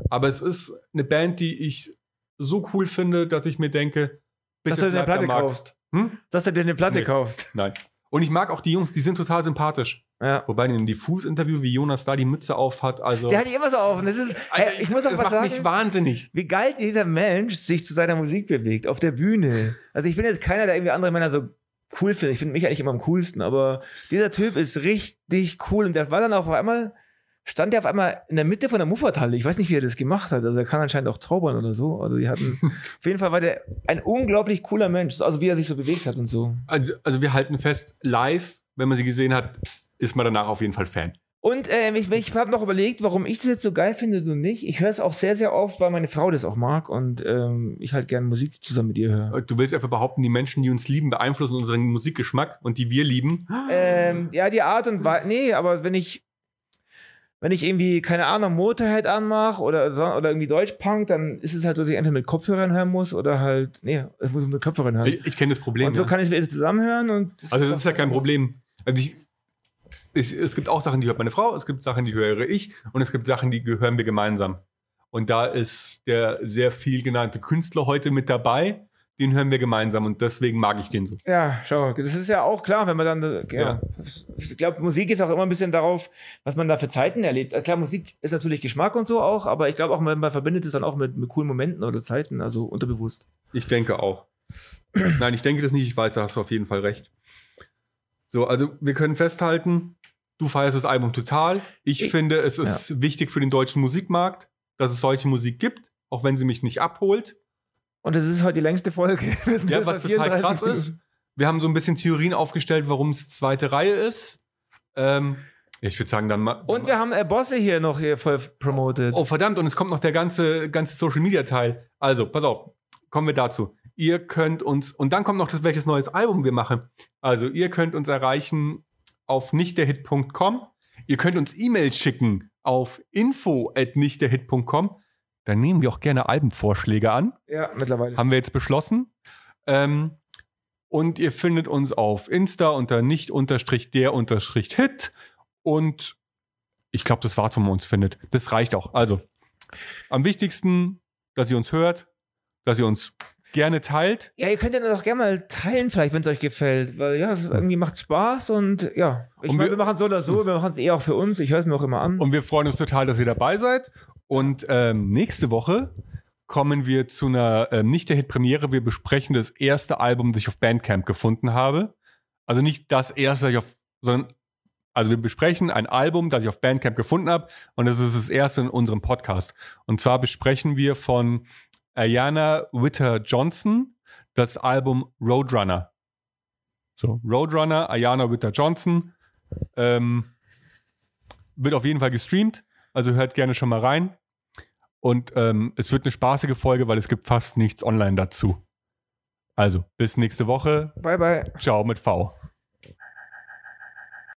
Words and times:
Aber 0.09 0.27
es 0.27 0.41
ist 0.41 0.71
eine 0.93 1.03
Band, 1.03 1.39
die 1.39 1.65
ich 1.67 1.91
so 2.37 2.67
cool 2.73 2.85
finde, 2.85 3.27
dass 3.27 3.45
ich 3.45 3.59
mir 3.59 3.69
denke, 3.69 4.21
bitte 4.63 4.75
dass 4.75 4.79
du 4.79 4.91
dir 4.91 4.97
eine 4.97 5.05
Platte 5.05 5.27
kaufst. 5.27 5.75
Hm? 5.93 6.17
Dass 6.31 6.43
du 6.45 6.51
dir 6.53 6.61
eine 6.61 6.75
Platte 6.75 6.99
Nee. 6.99 7.03
kaufst. 7.05 7.51
Nein. 7.53 7.73
Und 8.09 8.21
ich 8.21 8.29
mag 8.29 8.49
auch 8.51 8.61
die 8.61 8.71
Jungs, 8.71 8.91
die 8.93 9.01
sind 9.01 9.15
total 9.15 9.43
sympathisch. 9.43 10.05
Ja. 10.21 10.43
Wobei 10.47 10.65
in 10.65 10.73
dem 10.73 10.85
Diffus-Interview, 10.85 11.61
wie 11.61 11.73
Jonas 11.73 12.05
da 12.05 12.15
die 12.15 12.23
Mütze 12.23 12.55
auf 12.55 12.81
hat, 12.83 13.01
also. 13.01 13.27
Der 13.27 13.39
hat 13.39 13.47
die 13.47 13.53
immer 13.53 13.69
so 13.69 13.75
auf. 13.77 13.99
Und 13.99 14.05
das 14.05 14.15
ist, 14.15 14.35
Also, 14.49 14.69
hey, 14.71 14.83
ich 14.83 14.89
muss 14.89 15.05
auch 15.05 15.09
das 15.11 15.17
was 15.19 15.23
macht 15.25 15.33
sagen. 15.33 15.49
mich 15.49 15.63
wahnsinnig. 15.63 16.29
wie 16.31 16.45
geil 16.45 16.73
dieser 16.79 17.03
Mensch 17.03 17.55
sich 17.55 17.85
zu 17.85 17.93
seiner 17.93 18.15
Musik 18.15 18.47
bewegt, 18.47 18.87
auf 18.87 18.99
der 19.01 19.11
Bühne. 19.11 19.75
Also 19.93 20.07
ich 20.07 20.15
bin 20.15 20.23
jetzt 20.23 20.39
keiner, 20.39 20.65
der 20.65 20.75
irgendwie 20.75 20.91
andere 20.91 21.11
Männer 21.11 21.29
so 21.31 21.49
cool 21.99 22.13
findet. 22.13 22.33
Ich 22.33 22.39
finde 22.39 22.53
mich 22.53 22.65
eigentlich 22.65 22.79
immer 22.79 22.91
am 22.91 22.99
coolsten, 22.99 23.41
aber 23.41 23.81
dieser 24.09 24.31
Typ 24.31 24.55
ist 24.55 24.77
richtig 24.83 25.57
cool 25.71 25.85
und 25.85 25.93
der 25.93 26.09
war 26.11 26.21
dann 26.21 26.31
auch 26.33 26.47
auf 26.47 26.53
einmal, 26.53 26.93
stand 27.45 27.73
der 27.73 27.79
auf 27.79 27.85
einmal 27.85 28.23
in 28.27 28.35
der 28.35 28.45
Mitte 28.45 28.69
von 28.69 28.79
der 28.79 28.85
Muffathalle. 28.85 29.37
Ich 29.37 29.45
weiß 29.45 29.57
nicht, 29.57 29.69
wie 29.69 29.77
er 29.77 29.81
das 29.81 29.95
gemacht 29.95 30.31
hat. 30.31 30.43
Also 30.43 30.59
er 30.59 30.65
kann 30.65 30.81
anscheinend 30.81 31.07
auch 31.07 31.17
zaubern 31.17 31.55
oder 31.55 31.73
so. 31.73 32.01
Also 32.01 32.17
die 32.17 32.27
hatten, 32.27 32.59
auf 32.63 33.05
jeden 33.05 33.19
Fall 33.19 33.31
war 33.31 33.41
der 33.41 33.61
ein 33.87 34.01
unglaublich 34.01 34.63
cooler 34.63 34.89
Mensch. 34.89 35.21
Also 35.21 35.39
wie 35.41 35.47
er 35.47 35.55
sich 35.55 35.67
so 35.67 35.75
bewegt 35.75 36.05
hat 36.05 36.17
und 36.17 36.25
so. 36.25 36.55
Also, 36.67 36.93
also 37.03 37.21
wir 37.21 37.33
halten 37.33 37.59
fest, 37.59 37.95
live, 38.01 38.55
wenn 38.75 38.89
man 38.89 38.97
sie 38.97 39.03
gesehen 39.03 39.33
hat, 39.33 39.59
ist 39.97 40.15
man 40.15 40.25
danach 40.25 40.47
auf 40.47 40.61
jeden 40.61 40.73
Fall 40.73 40.85
Fan. 40.85 41.13
Und 41.45 41.69
ähm, 41.69 41.93
ich, 41.93 42.11
ich 42.11 42.33
habe 42.33 42.49
noch 42.49 42.63
überlegt, 42.63 43.03
warum 43.03 43.27
ich 43.27 43.37
das 43.37 43.45
jetzt 43.45 43.61
so 43.61 43.71
geil 43.71 43.93
finde 43.93 44.17
und 44.31 44.41
nicht. 44.41 44.67
Ich 44.67 44.79
höre 44.79 44.89
es 44.89 44.99
auch 44.99 45.13
sehr, 45.13 45.35
sehr 45.35 45.53
oft, 45.53 45.79
weil 45.79 45.91
meine 45.91 46.07
Frau 46.07 46.31
das 46.31 46.43
auch 46.43 46.55
mag 46.55 46.89
und 46.89 47.23
ähm, 47.23 47.77
ich 47.79 47.93
halt 47.93 48.07
gerne 48.07 48.25
Musik 48.25 48.63
zusammen 48.63 48.87
mit 48.87 48.97
ihr 48.97 49.11
höre. 49.11 49.41
Du 49.41 49.59
willst 49.59 49.71
einfach 49.71 49.91
behaupten, 49.91 50.23
die 50.23 50.29
Menschen, 50.29 50.63
die 50.63 50.71
uns 50.71 50.87
lieben, 50.87 51.11
beeinflussen 51.11 51.55
unseren 51.55 51.81
Musikgeschmack 51.81 52.57
und 52.63 52.79
die 52.79 52.89
wir 52.89 53.03
lieben. 53.03 53.45
Ähm, 53.69 54.29
ja, 54.31 54.49
die 54.49 54.63
Art 54.63 54.87
und 54.87 55.03
Weise. 55.03 55.27
Nee, 55.27 55.53
aber 55.53 55.83
wenn 55.83 55.93
ich. 55.93 56.25
Wenn 57.45 57.51
ich 57.51 57.61
irgendwie, 57.61 58.01
keine 58.01 58.25
Ahnung, 58.25 58.55
Motorhead 58.55 59.05
anmache 59.05 59.61
oder, 59.61 59.85
oder 60.17 60.29
irgendwie 60.31 60.47
Deutschpunk, 60.47 61.05
dann 61.05 61.39
ist 61.41 61.53
es 61.53 61.63
halt 61.63 61.77
so, 61.77 61.83
dass 61.83 61.89
ich 61.89 61.95
entweder 61.95 62.13
mit 62.13 62.25
Kopfhörern 62.25 62.71
hören 62.71 62.89
muss 62.89 63.13
oder 63.13 63.39
halt, 63.39 63.77
nee, 63.83 64.03
ich 64.19 64.31
muss 64.31 64.47
mit 64.47 64.63
Kopfhörern 64.63 64.97
hören. 64.97 65.05
Ich, 65.05 65.27
ich 65.27 65.37
kenne 65.37 65.53
das 65.53 65.63
Problem. 65.63 65.89
und 65.89 65.93
so 65.93 66.01
ja. 66.01 66.07
kann 66.07 66.19
ich 66.19 66.25
es 66.25 66.31
wieder 66.31 66.49
zusammenhören 66.49 67.11
und. 67.11 67.33
Also 67.51 67.67
das 67.67 67.77
ist 67.77 67.83
ja 67.83 67.91
kein 67.91 68.09
Problem. 68.09 68.55
Also 68.83 68.99
ich, 68.99 69.15
ich, 70.15 70.33
es 70.33 70.55
gibt 70.55 70.69
auch 70.69 70.81
Sachen, 70.81 71.01
die 71.01 71.07
hört 71.07 71.19
meine 71.19 71.29
Frau, 71.29 71.55
es 71.55 71.67
gibt 71.67 71.83
Sachen, 71.83 72.05
die 72.05 72.15
höre 72.15 72.49
ich 72.49 72.73
und 72.93 73.03
es 73.03 73.11
gibt 73.11 73.27
Sachen, 73.27 73.51
die 73.51 73.63
hören 73.63 73.95
wir 73.97 74.05
gemeinsam. 74.05 74.57
Und 75.11 75.29
da 75.29 75.45
ist 75.45 76.07
der 76.07 76.39
sehr 76.41 76.71
viel 76.71 77.03
genannte 77.03 77.39
Künstler 77.39 77.85
heute 77.85 78.09
mit 78.09 78.27
dabei. 78.27 78.87
Den 79.19 79.33
hören 79.33 79.49
wir 79.49 79.59
gemeinsam 79.59 80.05
und 80.05 80.19
deswegen 80.19 80.59
mag 80.59 80.77
ich 80.79 80.89
den 80.89 81.07
so. 81.07 81.17
Ja, 81.25 81.61
schau, 81.65 81.93
das 81.93 82.15
ist 82.15 82.27
ja 82.27 82.43
auch 82.43 82.63
klar, 82.63 82.85
wenn 82.85 82.97
man 82.97 83.05
dann, 83.21 83.47
ja, 83.49 83.59
Ja. 83.61 83.81
ich 84.37 84.57
glaube, 84.57 84.81
Musik 84.81 85.09
ist 85.09 85.21
auch 85.21 85.29
immer 85.29 85.43
ein 85.43 85.49
bisschen 85.49 85.71
darauf, 85.71 86.09
was 86.43 86.57
man 86.57 86.67
da 86.67 86.75
für 86.75 86.89
Zeiten 86.89 87.23
erlebt. 87.23 87.53
Äh, 87.53 87.61
Klar, 87.61 87.77
Musik 87.77 88.15
ist 88.21 88.31
natürlich 88.31 88.59
Geschmack 88.59 88.93
und 88.95 89.07
so 89.07 89.21
auch, 89.21 89.45
aber 89.45 89.69
ich 89.69 89.75
glaube 89.75 89.93
auch, 89.95 90.01
man, 90.01 90.19
man 90.19 90.31
verbindet 90.31 90.65
es 90.65 90.73
dann 90.73 90.83
auch 90.83 90.97
mit, 90.97 91.15
mit 91.15 91.29
coolen 91.29 91.47
Momenten 91.47 91.83
oder 91.85 92.01
Zeiten, 92.01 92.41
also 92.41 92.65
unterbewusst. 92.65 93.25
Ich 93.53 93.67
denke 93.67 93.99
auch. 93.99 94.25
Nein, 95.19 95.33
ich 95.33 95.41
denke 95.41 95.61
das 95.61 95.71
nicht. 95.71 95.87
Ich 95.87 95.95
weiß, 95.95 96.13
da 96.15 96.23
hast 96.23 96.35
du 96.35 96.41
auf 96.41 96.51
jeden 96.51 96.65
Fall 96.65 96.81
recht. 96.81 97.09
So, 98.27 98.47
also 98.47 98.71
wir 98.81 98.93
können 98.93 99.15
festhalten, 99.15 99.95
du 100.39 100.47
feierst 100.49 100.75
das 100.75 100.83
Album 100.85 101.13
total. 101.13 101.61
Ich, 101.83 102.03
Ich- 102.03 102.11
finde, 102.11 102.39
es 102.39 102.59
ist 102.59 103.01
wichtig 103.01 103.31
für 103.31 103.39
den 103.39 103.49
deutschen 103.49 103.81
Musikmarkt, 103.81 104.49
dass 104.77 104.91
es 104.91 104.99
solche 104.99 105.27
Musik 105.29 105.59
gibt, 105.59 105.91
auch 106.09 106.23
wenn 106.25 106.35
sie 106.35 106.43
mich 106.45 106.63
nicht 106.63 106.81
abholt. 106.81 107.37
Und 108.05 108.15
das 108.15 108.23
ist 108.23 108.43
heute 108.43 108.53
die 108.53 108.61
längste 108.61 108.91
Folge. 108.91 109.25
Ja, 109.67 109.83
was 109.83 110.03
total 110.03 110.27
34 110.27 110.41
krass 110.41 110.61
Minuten. 110.61 110.79
ist. 110.79 110.99
Wir 111.35 111.47
haben 111.47 111.59
so 111.59 111.67
ein 111.67 111.73
bisschen 111.73 111.95
Theorien 111.95 112.35
aufgestellt, 112.35 112.87
warum 112.87 113.09
es 113.09 113.27
zweite 113.27 113.71
Reihe 113.71 113.93
ist. 113.93 114.37
Ähm, 114.95 115.37
ich 115.81 115.99
würde 115.99 116.09
sagen, 116.11 116.29
dann 116.29 116.41
mal. 116.41 116.63
Und 116.67 116.85
wir 116.85 116.99
haben 116.99 117.13
äh, 117.13 117.25
Bosse 117.27 117.55
hier 117.55 117.79
noch 117.79 117.99
hier 117.99 118.19
voll 118.19 118.37
promoted. 118.59 119.15
Oh, 119.15 119.25
verdammt, 119.25 119.57
und 119.57 119.65
es 119.65 119.75
kommt 119.75 119.89
noch 119.89 119.99
der 119.99 120.11
ganze, 120.11 120.69
ganze 120.69 120.95
Social 120.95 121.19
Media 121.19 121.41
Teil. 121.41 121.89
Also, 121.97 122.27
pass 122.27 122.43
auf, 122.43 122.69
kommen 123.09 123.25
wir 123.25 123.33
dazu. 123.33 123.75
Ihr 123.95 124.19
könnt 124.19 124.61
uns, 124.61 124.91
und 124.91 125.11
dann 125.11 125.23
kommt 125.23 125.39
noch 125.39 125.49
das, 125.49 125.63
welches 125.63 125.87
neues 125.87 126.07
Album 126.07 126.43
wir 126.43 126.51
machen. 126.51 126.85
Also, 127.21 127.47
ihr 127.47 127.71
könnt 127.71 127.95
uns 127.95 128.07
erreichen 128.07 128.85
auf 129.25 129.51
nichtderhit.com. 129.51 130.61
Ihr 131.07 131.17
könnt 131.17 131.37
uns 131.37 131.59
E-Mails 131.59 131.97
schicken 131.97 132.51
auf 132.61 133.01
info 133.09 133.73
at 133.75 133.95
nichtderhit.com. 133.95 134.95
Dann 135.45 135.61
nehmen 135.61 135.81
wir 135.81 135.89
auch 135.89 135.99
gerne 135.99 136.27
Albenvorschläge 136.29 137.11
an. 137.11 137.33
Ja, 137.47 137.69
mittlerweile. 137.77 138.17
Haben 138.17 138.29
wir 138.31 138.37
jetzt 138.37 138.53
beschlossen. 138.53 139.13
Ähm, 139.67 140.11
Und 140.89 141.19
ihr 141.19 141.31
findet 141.31 141.67
uns 141.67 141.91
auf 141.93 142.29
Insta 142.31 142.69
unter 142.69 143.01
nicht 143.01 143.29
unterstrich 143.31 143.91
der 143.91 144.13
unterstrich 144.13 144.75
Hit. 144.75 145.11
Und 145.63 146.15
ich 146.91 147.03
glaube, 147.03 147.21
das 147.21 147.37
war's, 147.37 147.55
wo 147.57 147.61
man 147.61 147.71
uns 147.71 147.85
findet. 147.85 148.17
Das 148.31 148.51
reicht 148.51 148.73
auch. 148.75 148.93
Also, 148.93 149.21
am 150.09 150.23
wichtigsten, 150.23 151.01
dass 151.33 151.51
ihr 151.51 151.57
uns 151.57 151.71
hört, 151.73 152.07
dass 152.63 152.79
ihr 152.79 152.85
uns 152.87 153.13
gerne 153.51 153.81
teilt. 153.81 154.31
Ja, 154.37 154.47
ihr 154.49 154.57
könnt 154.57 154.73
ja 154.75 154.79
doch 154.81 155.03
gerne 155.03 155.17
mal 155.23 155.47
teilen, 155.47 155.89
vielleicht, 155.91 156.13
wenn 156.13 156.21
es 156.21 156.27
euch 156.27 156.39
gefällt. 156.39 156.97
Weil 156.97 157.15
ja, 157.17 157.33
es 157.33 157.45
irgendwie 157.45 157.75
macht 157.77 157.97
Spaß 157.97 158.51
und 158.51 158.91
ja. 158.95 159.27
Ich 159.41 159.49
Und 159.49 159.57
meine, 159.57 159.71
wir- 159.71 159.77
wir 159.77 159.83
machen 159.83 159.93
es 159.93 159.99
so 159.99 160.05
oder 160.05 160.21
so, 160.21 160.45
wir 160.45 160.53
machen 160.55 160.71
es 160.73 160.77
eh 160.77 160.91
auch 160.91 161.01
für 161.01 161.15
uns. 161.15 161.39
Ich 161.39 161.49
höre 161.51 161.59
es 161.59 161.65
mir 161.65 161.75
auch 161.75 161.81
immer 161.81 162.01
an. 162.01 162.19
Und 162.19 162.31
wir 162.31 162.43
freuen 162.43 162.67
uns 162.67 162.77
total, 162.77 163.05
dass 163.05 163.19
ihr 163.19 163.25
dabei 163.25 163.57
seid. 163.57 163.91
Und 164.27 164.65
ähm, 164.69 165.09
nächste 165.09 165.51
Woche 165.51 165.93
kommen 166.47 166.85
wir 166.85 167.07
zu 167.07 167.27
einer 167.27 167.69
ähm, 167.71 167.89
nicht 167.89 168.09
der 168.09 168.15
Hit-Premiere. 168.15 168.71
Wir 168.71 168.83
besprechen 168.83 169.35
das 169.35 169.49
erste 169.51 169.99
Album, 169.99 170.31
das 170.31 170.41
ich 170.41 170.47
auf 170.47 170.59
Bandcamp 170.59 171.05
gefunden 171.05 171.53
habe. 171.53 171.95
Also 172.45 172.61
nicht 172.61 172.91
das 172.91 173.11
erste, 173.11 173.45
das 173.45 173.51
ich 173.51 173.57
auf, 173.57 173.75
sondern 174.01 174.33
also 174.93 175.09
wir 175.09 175.17
besprechen 175.17 175.71
ein 175.71 175.87
Album, 175.87 176.29
das 176.29 176.43
ich 176.43 176.49
auf 176.49 176.61
Bandcamp 176.61 176.95
gefunden 176.95 177.29
habe. 177.29 177.47
Und 177.75 177.85
das 177.85 177.99
ist 177.99 178.15
das 178.15 178.29
erste 178.29 178.61
in 178.61 178.69
unserem 178.69 179.01
Podcast. 179.01 179.53
Und 179.85 179.99
zwar 179.99 180.19
besprechen 180.19 180.77
wir 180.77 180.95
von 180.95 181.45
Ayana 181.95 182.67
Witter 182.71 183.17
Johnson 183.17 183.95
das 184.33 184.57
Album 184.57 185.11
Roadrunner. 185.19 185.91
So, 186.95 187.19
Roadrunner, 187.25 187.89
Ayana 187.89 188.31
Witter 188.31 188.51
Johnson. 188.51 189.13
Ähm, 189.75 190.35
wird 191.55 191.73
auf 191.73 191.85
jeden 191.85 191.99
Fall 191.99 192.11
gestreamt. 192.11 192.63
Also 192.95 193.11
hört 193.11 193.35
gerne 193.35 193.53
schon 193.53 193.69
mal 193.69 193.79
rein. 193.79 194.17
Und 195.01 195.33
ähm, 195.35 195.73
es 195.75 195.91
wird 195.91 196.05
eine 196.05 196.11
spaßige 196.11 196.57
Folge, 196.57 196.87
weil 196.87 196.97
es 196.97 197.07
gibt 197.07 197.27
fast 197.27 197.57
nichts 197.57 197.83
online 197.83 198.15
dazu. 198.15 198.65
Also, 199.55 199.85
bis 199.97 200.17
nächste 200.17 200.47
Woche. 200.47 200.93
Bye, 200.95 201.17
bye. 201.17 201.53
Ciao 201.59 201.83
mit 201.83 201.99
V. 201.99 202.33